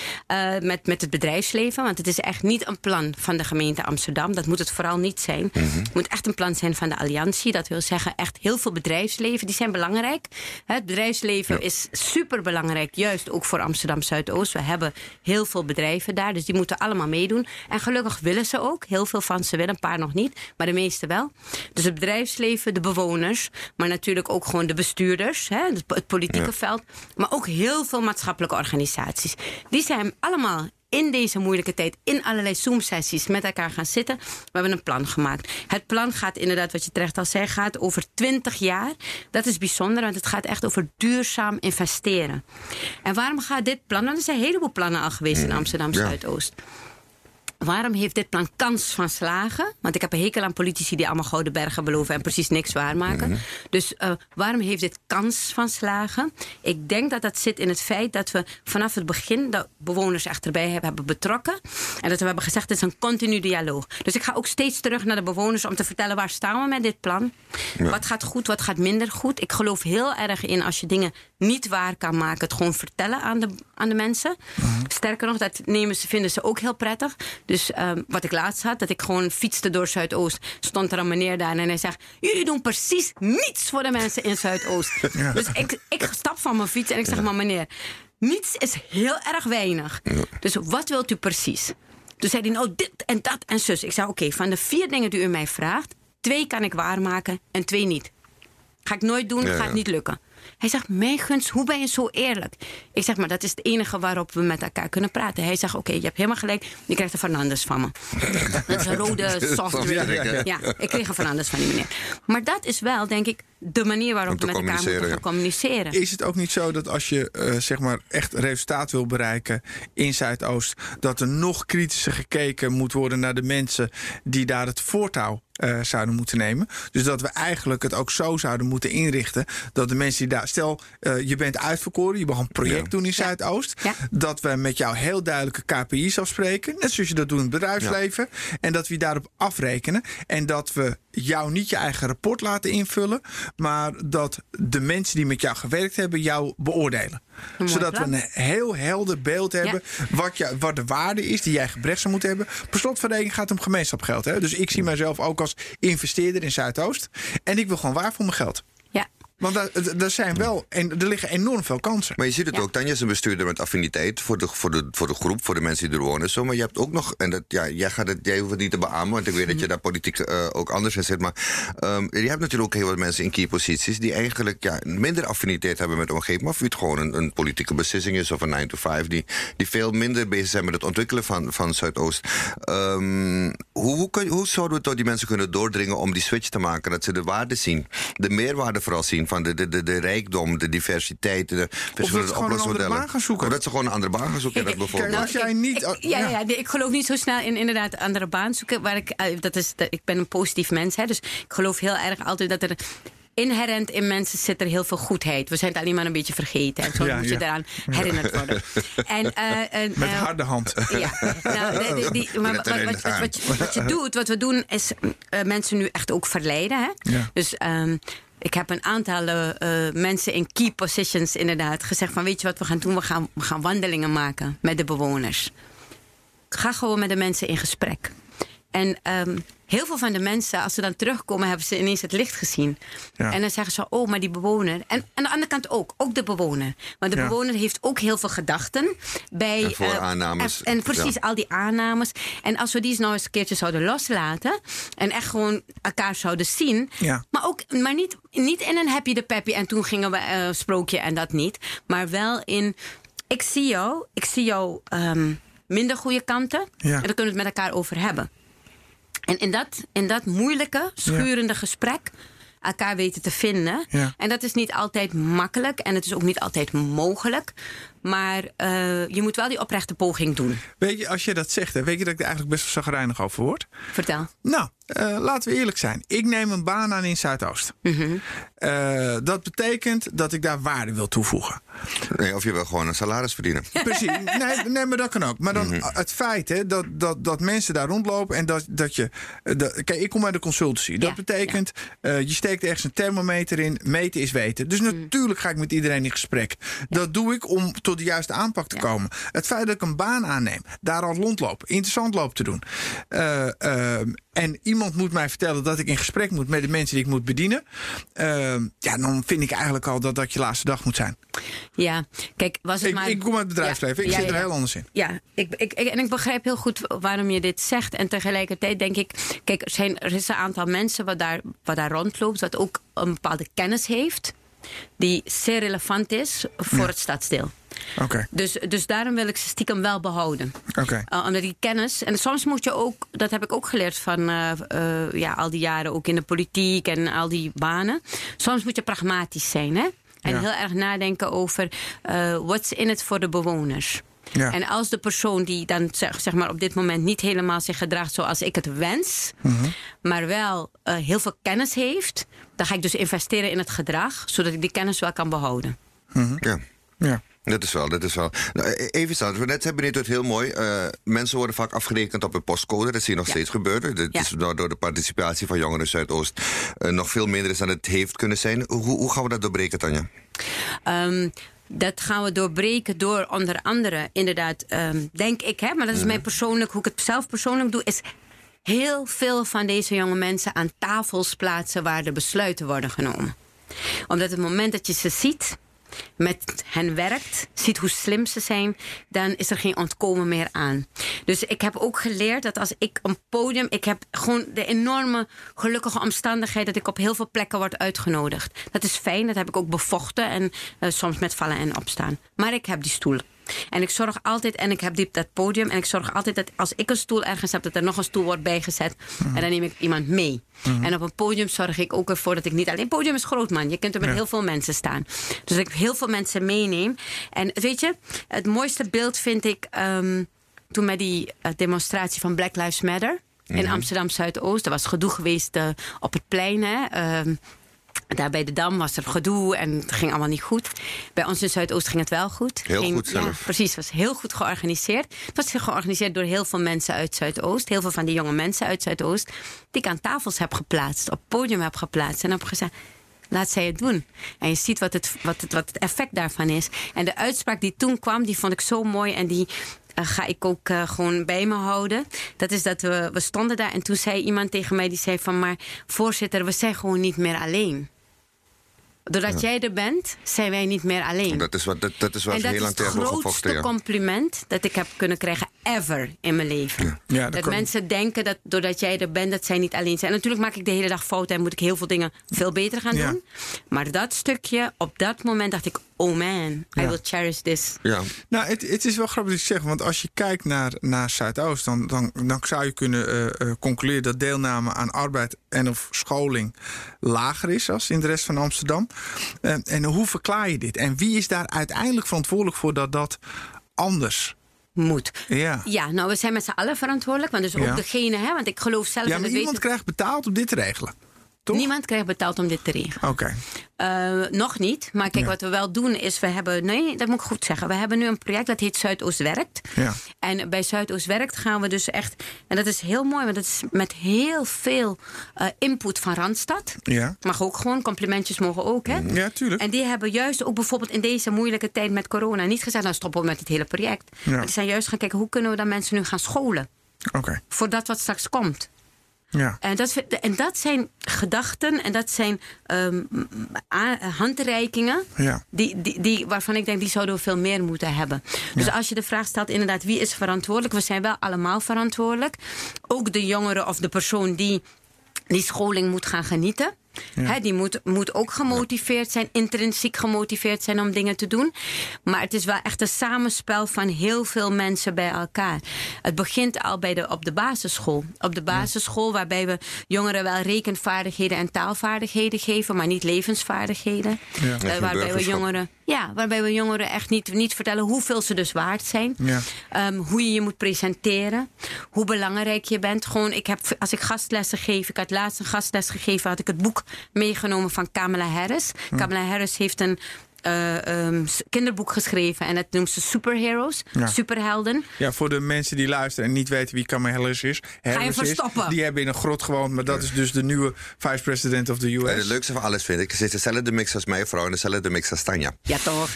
[0.61, 1.83] met, met het bedrijfsleven.
[1.83, 4.35] Want het is echt niet een plan van de gemeente Amsterdam.
[4.35, 5.49] Dat moet het vooral niet zijn.
[5.53, 7.51] Het moet echt een plan zijn van de alliantie.
[7.51, 9.47] Dat wil zeggen, echt heel veel bedrijfsleven.
[9.47, 10.25] Die zijn belangrijk.
[10.65, 12.95] Het bedrijfsleven is super belangrijk.
[12.95, 14.53] Juist ook voor Amsterdam Zuidoost.
[14.53, 16.33] We hebben heel veel bedrijven daar.
[16.33, 17.45] Dus die moeten allemaal meedoen.
[17.69, 18.85] En gelukkig willen ze ook.
[18.85, 20.39] Heel veel van ze willen, een paar nog niet.
[20.57, 21.31] Maar de meeste wel.
[21.73, 23.49] Dus het bedrijfsleven, de bewoners.
[23.75, 25.49] Maar natuurlijk ook gewoon de bestuurders.
[25.49, 26.51] Hè, het, politieke Ja.
[26.51, 26.81] veld.
[27.15, 29.33] Maar ook heel veel maatschappelijke organisaties.
[29.69, 34.17] Die zijn allemaal in deze moeilijke tijd in allerlei Zoom-sessies met elkaar gaan zitten.
[34.17, 35.51] We hebben een plan gemaakt.
[35.67, 38.91] Het plan gaat inderdaad, wat je terecht al zei, gaat over 20 jaar.
[39.29, 42.43] Dat is bijzonder, want het gaat echt over duurzaam investeren.
[43.03, 44.05] En waarom gaat dit plan?
[44.05, 46.17] Want er zijn een heleboel plannen al geweest in Amsterdam ja.
[47.65, 49.73] Waarom heeft dit plan kans van slagen?
[49.81, 52.73] Want ik heb een hekel aan politici die allemaal gouden bergen beloven en precies niks
[52.73, 53.39] waarmaken.
[53.69, 56.31] Dus eh, waarom heeft dit kans van slagen?
[56.61, 60.27] Ik denk dat dat zit in het feit dat we vanaf het begin de bewoners
[60.27, 61.59] achterbij hebben, hebben betrokken.
[62.01, 63.87] En dat we hebben gezegd: het is een continu dialoog.
[64.03, 66.67] Dus ik ga ook steeds terug naar de bewoners om te vertellen waar staan we
[66.67, 67.31] met dit plan.
[67.79, 69.41] Wat gaat goed, wat gaat minder goed.
[69.41, 73.21] Ik geloof heel erg in als je dingen niet waar kan maken, het gewoon vertellen
[73.21, 74.35] aan de, aan de mensen.
[74.87, 77.15] Sterker nog, dat nemen ze, vinden ze ook heel prettig.
[77.51, 81.07] Dus ehm, wat ik laatst had, dat ik gewoon fietste door Zuidoost, stond er een
[81.07, 84.91] meneer daar en hij zegt: Jullie doen precies niets voor de mensen in Zuidoost.
[85.33, 87.65] Dus ik, ik stap van mijn fiets en ik zeg: Maar meneer,
[88.17, 90.01] niets is heel erg weinig.
[90.39, 91.73] Dus wat wilt u precies?
[92.17, 93.83] Toen zei hij: Nou, dit en dat en zus.
[93.83, 97.39] Ik zei: Oké, van de vier dingen die u mij vraagt, twee kan ik waarmaken
[97.51, 98.11] en twee niet.
[98.83, 100.19] Ga ik nooit doen, Ja, gaat niet lukken.
[100.57, 102.53] Hij zegt, mijn gunst, hoe ben je zo eerlijk?
[102.93, 105.43] Ik zeg, maar dat is het enige waarop we met elkaar kunnen praten.
[105.43, 106.65] Hij zegt, oké, je hebt helemaal gelijk.
[106.85, 107.89] Je krijgt een Fernandes van me.
[108.67, 109.93] Dat is een rode software.
[109.93, 110.59] Ja, Ja, ja, ja.
[110.77, 111.87] ik kreeg een Fernandes van die meneer.
[112.25, 115.91] Maar dat is wel, denk ik, de manier waarop we met elkaar moeten communiceren.
[115.91, 119.61] Is het ook niet zo dat als je eh, zeg maar echt resultaat wil bereiken
[119.93, 123.89] in Zuidoost, dat er nog kritischer gekeken moet worden naar de mensen
[124.23, 126.67] die daar het voortouw eh, zouden moeten nemen?
[126.91, 130.47] Dus dat we eigenlijk het ook zo zouden moeten inrichten dat de mensen die daar,
[130.47, 132.89] stel eh, je bent uitverkoren, je mag een project Ja.
[132.89, 133.93] doen in Zuidoost, Ja.
[134.11, 137.53] dat we met jou heel duidelijke KPI's afspreken, net zoals je dat doet in het
[137.53, 142.41] bedrijfsleven, en dat we je daarop afrekenen en dat we jou niet je eigen rapport
[142.41, 143.21] laten invullen,
[143.55, 147.21] maar dat de mensen die met jou gewerkt hebben jou beoordelen.
[147.65, 148.09] Zodat plan.
[148.09, 151.97] we een heel helder beeld hebben wat, je, wat de waarde is die jij gebrek
[151.97, 152.47] zou moeten hebben.
[152.69, 154.25] Per slot van rekening gaat het om gemeenschapsgeld.
[154.25, 154.39] Hè?
[154.39, 157.09] Dus ik zie mijzelf ook als investeerder in Zuidoost.
[157.43, 158.63] En ik wil gewoon waar voor mijn geld.
[159.41, 162.13] Want daar, daar zijn wel, en er liggen enorm veel kansen.
[162.17, 162.61] Maar je ziet het Ja.
[162.61, 165.55] ook, Tanja is een bestuurder met affiniteit voor de, voor, de, voor de groep, voor
[165.55, 166.29] de mensen die er wonen.
[166.29, 168.59] Zo, maar je hebt ook nog, en dat, ja, jij, gaat het, jij hoeft het
[168.59, 171.19] niet te beamen, want ik weet dat je daar politiek eh, ook anders in zit.
[171.19, 171.33] Maar
[171.79, 175.25] ehm, je hebt natuurlijk ook heel wat mensen in key posities die eigenlijk ja, minder
[175.25, 176.41] affiniteit hebben met de omgeving.
[176.41, 179.25] Maar of het gewoon een, een politieke beslissing is of een 9 to 5, die,
[179.57, 182.27] die veel minder bezig zijn met het ontwikkelen van, van Zuidoost.
[182.59, 186.49] Ehm, hoe, hoe, kun, hoe zouden we tot die mensen kunnen doordringen om die switch
[186.49, 186.91] te maken?
[186.91, 190.57] Dat ze de waarde zien, de meerwaarde vooral zien van de, de, de, de rijkdom,
[190.57, 192.97] de diversiteit, de verschillende gewoon een andere oplosmodellen.
[192.97, 193.47] baan gaan zoeken.
[193.47, 194.65] Of dat ze gewoon een andere baan gaan zoeken.
[194.65, 195.11] dat bijvoorbeeld.
[195.11, 196.19] Kijk, als jij niet- Ik, ja, ja.
[196.19, 196.29] ja.
[196.29, 198.81] ja, nee, ik geloof niet zo snel in inderdaad een andere baan zoeken.
[198.81, 201.79] Waar ik, eh, dat is, dat- ik ben een positief mens, hè, dus ik geloof
[201.79, 202.75] heel erg altijd dat er
[203.33, 205.49] inherent in mensen zit er heel veel goedheid.
[205.49, 206.83] We zijn het alleen maar een beetje vergeten.
[206.83, 207.39] En zo Ja, moet je ja.
[207.39, 208.61] eraan herinnerd worden.
[208.95, 210.73] En, eh, en, Met eh, harde hand.
[210.89, 211.11] ja,
[211.43, 213.19] nou, die- die- die- maar wat, wat, wat, aan.
[213.19, 214.91] wat je, wat je doet, wat we doen, is
[215.29, 216.77] eh, mensen nu echt ook verleiden.
[216.77, 217.11] Hè?
[217.11, 217.29] Ja.
[217.33, 217.97] Dus ehm,
[218.41, 222.59] ik heb een aantal eh, mensen in key positions inderdaad gezegd van weet je wat
[222.59, 222.95] we gaan doen?
[222.95, 225.51] We gaan, we gaan wandelingen maken met de bewoners.
[226.49, 228.11] Ga gewoon met de mensen in gesprek.
[228.71, 232.11] En ehm, heel veel van de mensen, als ze dan terugkomen, hebben ze ineens het
[232.11, 232.77] licht gezien.
[233.15, 233.31] Ja.
[233.31, 234.81] En dan zeggen ze, oh, maar die bewoner.
[234.87, 236.73] En aan de andere kant ook, ook de bewoner.
[236.99, 237.27] Want de Ja.
[237.27, 238.95] bewoner heeft ook heel veel gedachten.
[239.31, 240.63] Bij, En eh, vooraannames.
[240.63, 241.19] en, en precies, Ja.
[241.21, 242.11] al die aannames.
[242.43, 244.59] En als we die eens nou eens een keertje zouden loslaten.
[244.97, 246.89] En echt gewoon elkaar zouden zien.
[246.99, 247.25] Ja.
[247.31, 250.47] Maar, ook, maar niet, niet in een happy de peppy en toen gingen we eh,
[250.51, 251.57] sprookje en dat niet.
[251.87, 252.75] Maar wel in,
[253.27, 255.33] ik zie jou, ik zie jou ehm,
[255.67, 256.59] minder goede kanten.
[256.77, 256.89] Ja.
[256.95, 258.29] En daar kunnen we het met elkaar over hebben.
[259.21, 262.11] En in dat, in dat moeilijke, schurende gesprek
[262.61, 263.85] elkaar weten te vinden.
[263.89, 264.13] Ja.
[264.17, 267.53] En dat is niet altijd makkelijk en het is ook niet altijd mogelijk.
[268.01, 270.57] Maar eh, je moet wel die oprechte poging doen.
[270.77, 272.83] Weet je, als je dat zegt, hè, weet je dat ik er eigenlijk best wel
[272.83, 273.67] zagrijnig over word?
[273.91, 274.27] Vertel.
[274.41, 276.03] Nou, eh, laten we eerlijk zijn.
[276.07, 277.73] Ik neem een baan aan in Zuidoost.
[278.55, 281.61] Eh, dat betekent dat ik daar waarde wil toevoegen.
[282.15, 283.63] Nee, of je wil gewoon een salaris verdienen.
[283.83, 284.07] Precies.
[284.37, 285.39] Nee, nee, maar dat kan ook.
[285.39, 285.79] Maar dan Mhm.
[285.97, 289.09] het feit hè, dat, dat, dat mensen daar rondlopen en dat, dat je.
[289.43, 290.97] Dat, kijk, ik kom uit de consultancy.
[290.97, 293.79] Dat Ja, betekent, eh, je steekt ergens een thermometer in.
[293.83, 294.67] Meten is weten.
[294.67, 294.99] Dus Mhm.
[294.99, 296.55] natuurlijk ga ik met iedereen in gesprek.
[296.89, 298.81] Dat doe ik om tot de juiste aanpak te Ja.
[298.81, 299.09] komen.
[299.31, 302.61] Het feit dat ik een baan aanneem, daar al rondloop, interessant loop te doen.
[303.07, 306.95] eh, ehm, en iemand moet mij vertellen dat ik in gesprek moet met de mensen
[306.95, 307.63] die ik moet bedienen.
[308.13, 311.17] ehm, ja, dan vind ik eigenlijk al dat dat je laatste dag moet zijn.
[311.75, 313.09] Ja, kijk, was het Ik, maar...
[313.09, 314.03] ik kom uit het bedrijfsleven.
[314.03, 314.87] Ja, ik ja, zit er heel anders in.
[314.91, 317.95] Ja, ik, ik, en ik begrijp heel goed waarom je dit zegt.
[317.95, 321.75] En tegelijkertijd denk ik, kijk, er, zijn, er is een aantal mensen wat daar, wat
[321.75, 324.33] daar rondloopt, wat ook een bepaalde kennis heeft,
[324.97, 327.51] die zeer relevant is voor het stadsdeel.
[328.01, 330.53] Oké, Dus, dus daarom wil ik ze stiekem wel behouden.
[330.79, 331.03] oké.
[331.13, 332.03] Uh, omdat die kennis.
[332.03, 335.49] En soms moet je ook, dat heb ik ook geleerd van uh, uh, ja, al
[335.49, 338.01] die jaren ook in de politiek en al die banen.
[338.37, 339.87] Soms moet je pragmatisch zijn, hè?
[340.21, 340.39] En Ja.
[340.39, 341.67] heel erg nadenken over
[342.09, 344.01] uh, what's in it voor de bewoners.
[344.31, 344.51] Ja.
[344.51, 347.77] En als de persoon die dan zeg, zeg maar op dit moment niet helemaal zich
[347.77, 349.65] gedraagt zoals ik het wens, Mhm.
[350.01, 354.23] maar wel uh, heel veel kennis heeft, dan ga ik dus investeren in het gedrag,
[354.25, 355.77] zodat ik die kennis wel kan behouden.
[356.39, 356.59] Ja.
[356.97, 357.21] Ja.
[357.43, 358.31] Dat is wel, dat is wel.
[358.53, 360.51] Nou, e- even staan, we net hebben dit het heel mooi.
[360.57, 362.91] Uh, mensen worden vaak afgerekend op een postcode.
[362.91, 363.33] Dat zie je nog Ja.
[363.33, 363.95] steeds gebeuren.
[363.95, 364.19] Dat Ja.
[364.19, 366.41] is door, de participatie van Jongeren Zuidoost
[366.77, 368.63] uh, nog veel minder is dan het heeft kunnen zijn.
[368.67, 370.07] Hoe, hoe gaan we dat doorbreken, Tanja?
[370.87, 371.31] Um,
[371.67, 376.03] dat gaan we doorbreken door onder andere, inderdaad, um, denk ik, hè, maar dat is
[376.03, 378.01] mij persoonlijk, hoe ik het zelf persoonlijk doe, is
[378.63, 383.35] heel veel van deze jonge mensen aan tafels plaatsen waar de besluiten worden genomen.
[384.07, 385.57] Omdat het moment dat je ze ziet,
[386.15, 388.77] met hen werkt, ziet hoe slim ze zijn,
[389.09, 390.85] dan is er geen ontkomen meer aan.
[391.25, 395.27] Dus ik heb ook geleerd dat als ik een podium, ik heb gewoon de enorme
[395.55, 398.59] gelukkige omstandigheid dat ik op heel veel plekken word uitgenodigd.
[398.71, 402.17] Dat is fijn, dat heb ik ook bevochten en uh, soms met vallen en opstaan.
[402.35, 403.19] Maar ik heb die stoel.
[403.69, 406.51] En ik zorg altijd, en ik heb die, dat podium, en ik zorg altijd dat
[406.55, 408.95] als ik een stoel ergens heb, dat er nog een stoel wordt bijgezet.
[409.23, 409.35] Mm.
[409.35, 410.41] En dan neem ik iemand mee.
[410.63, 410.83] Mm.
[410.83, 412.87] En op een podium zorg ik ook ervoor dat ik niet alleen.
[412.87, 413.69] podium is groot, man.
[413.69, 414.15] Je kunt er met ja.
[414.15, 415.03] heel veel mensen staan.
[415.43, 416.95] Dus dat ik heel veel mensen meeneem.
[417.29, 417.95] En weet je,
[418.27, 420.27] het mooiste beeld vind ik um,
[420.71, 423.19] toen met die uh, demonstratie van Black Lives Matter.
[423.45, 423.73] In -hmm.
[423.73, 424.65] Amsterdam Zuidoost.
[424.65, 426.63] Er was gedoe geweest uh, op het plein.
[426.63, 427.19] Hè.
[427.19, 427.39] Um,
[428.15, 430.69] daar bij de Dam was er gedoe en het ging allemaal niet goed.
[431.13, 432.61] Bij ons in Zuidoost ging het wel goed.
[432.63, 433.25] Heel ging, goed zelf.
[433.25, 435.15] Ja, precies, het was heel goed georganiseerd.
[435.25, 437.69] Het was georganiseerd door heel veel mensen uit Zuidoost.
[437.69, 439.31] Heel veel van die jonge mensen uit Zuidoost.
[439.71, 442.23] Die ik aan tafels heb geplaatst, op podium heb geplaatst.
[442.23, 442.73] En heb gezegd,
[443.29, 444.05] laat zij het doen.
[444.39, 446.69] En je ziet wat het, wat, het, wat het effect daarvan is.
[446.93, 449.13] En de uitspraak die toen kwam, die vond ik zo mooi.
[449.13, 449.47] En die
[449.95, 452.05] uh, ga ik ook uh, gewoon bij me houden.
[452.37, 454.89] Dat is dat we, we stonden daar en toen zei iemand tegen mij...
[454.89, 455.55] die zei van, maar
[455.87, 457.89] voorzitter, we zijn gewoon niet meer alleen.
[459.03, 459.49] Doordat ja.
[459.49, 461.37] jij er bent, zijn wij niet meer alleen.
[461.37, 464.45] Dat is wat, dat, dat is wat en dat heel lang is het grootste compliment
[464.47, 466.85] dat ik heb kunnen krijgen ever in mijn leven.
[466.85, 466.99] Ja.
[467.07, 467.53] Ja, dat dat kan...
[467.53, 470.11] mensen denken dat doordat jij er bent, dat zij niet alleen zijn.
[470.11, 472.81] Natuurlijk maak ik de hele dag fouten en moet ik heel veel dingen veel beter
[472.81, 473.23] gaan doen.
[473.67, 477.75] Maar dat stukje, op dat moment dacht ik, oh man, I will cherish this.
[477.81, 478.01] Ja.
[478.29, 481.09] Nou, het, het is wel grappig dat je zegt, want als je kijkt naar, naar
[481.09, 485.69] Zuidoost, dan, dan, dan zou je kunnen uh, uh, concluderen dat deelname aan arbeid en
[485.69, 486.55] of scholing
[486.99, 488.87] lager is als in de rest van Amsterdam.
[489.41, 490.77] Uh, en hoe verklaar je dit?
[490.77, 493.19] En wie is daar uiteindelijk verantwoordelijk voor dat dat
[493.75, 494.35] anders
[494.73, 495.11] moet.
[495.27, 495.61] Ja.
[495.65, 497.31] ja, nou, we zijn met z'n allen verantwoordelijk.
[497.31, 497.75] Want dus ook ja.
[497.75, 500.47] degene, hè, want ik geloof zelf ja, in maar het iemand krijgt betaald om dit
[500.47, 500.93] te regelen.
[501.51, 501.59] Toch?
[501.59, 503.09] Niemand krijgt betaald om dit te regelen.
[503.09, 503.23] Oké.
[503.23, 504.21] Okay.
[504.21, 504.89] Uh, nog niet.
[504.93, 505.29] Maar kijk, Ja.
[505.29, 506.65] wat we wel doen is, we hebben...
[506.65, 507.67] Nee, dat moet ik goed zeggen.
[507.67, 509.61] We hebben nu een project dat heet Zuidoost Werkt.
[509.75, 509.93] Ja.
[510.19, 512.23] En bij Zuidoost Werkt gaan we dus echt...
[512.47, 514.97] En dat is heel mooi, want dat is met heel veel
[515.41, 516.75] uh, input van Randstad.
[516.83, 517.15] Ja.
[517.21, 518.97] Mag ook gewoon, complimentjes mogen ook, hè?
[518.97, 519.61] Ja, tuurlijk.
[519.61, 522.45] En die hebben juist ook bijvoorbeeld in deze moeilijke tijd met corona...
[522.45, 524.09] niet gezegd, nou stoppen we met het hele project.
[524.23, 524.31] Ja.
[524.31, 526.67] Maar die zijn juist gaan kijken, hoe kunnen we dan mensen nu gaan scholen?
[527.11, 527.41] Oké.
[527.47, 528.69] Voor dat wat straks komt.
[529.31, 529.57] Ja.
[529.59, 532.41] En dat, en dat zijn gedachten en dat zijn
[532.73, 533.07] um,
[534.17, 535.43] handreikingen Ja.
[535.49, 538.23] die, die, die, waarvan ik denk die zouden we veel meer moeten hebben.
[538.55, 538.71] Dus Ja.
[538.73, 540.73] als je de vraag stelt, inderdaad, wie is verantwoordelijk?
[540.73, 542.35] We zijn wel allemaal verantwoordelijk.
[542.87, 544.61] Ook de jongere of de persoon die
[545.27, 546.73] die scholing moet gaan genieten.
[547.15, 547.21] Ja.
[547.21, 551.53] He, die moet, moet ook gemotiveerd zijn, intrinsiek gemotiveerd zijn om dingen te doen.
[552.03, 555.59] Maar het is wel echt een samenspel van heel veel mensen bij elkaar.
[556.01, 558.03] Het begint al bij de, op de basisschool.
[558.17, 564.19] Op de basisschool, waarbij we jongeren wel rekenvaardigheden en taalvaardigheden geven, maar niet levensvaardigheden.
[564.41, 564.57] Ja.
[564.63, 565.69] Uh, waarbij we jongeren.
[565.91, 569.15] Ja, waarbij we jongeren echt niet, niet vertellen hoeveel ze dus waard zijn.
[569.17, 569.39] Ja.
[569.69, 571.49] Ehm, hoe je je moet presenteren.
[571.89, 573.05] Hoe belangrijk je bent.
[573.05, 576.47] Gewoon, ik heb, als ik gastlessen geef, ik had laatst een gastles gegeven, had ik
[576.47, 578.71] het boek meegenomen van Kamala Harris.
[578.95, 579.99] Kamala Harris heeft een
[580.41, 584.07] eh, ehm, kinderboek geschreven en dat noemt ze Superheroes, Ja.
[584.07, 584.83] superhelden.
[584.97, 587.61] Ja, voor de mensen die luisteren en niet weten wie Kamala Harris is.
[587.81, 588.69] Harris is, verstoppen?
[588.69, 591.87] die hebben in een grot gewoond, maar dat is dus de nieuwe vice-president of the
[591.87, 592.25] En het US.
[592.27, 595.11] leukste van alles vind ik, ze is dezelfde mix als mijn vrouw en dezelfde mix
[595.11, 595.51] als Tanja.
[595.61, 596.09] Ja, toch?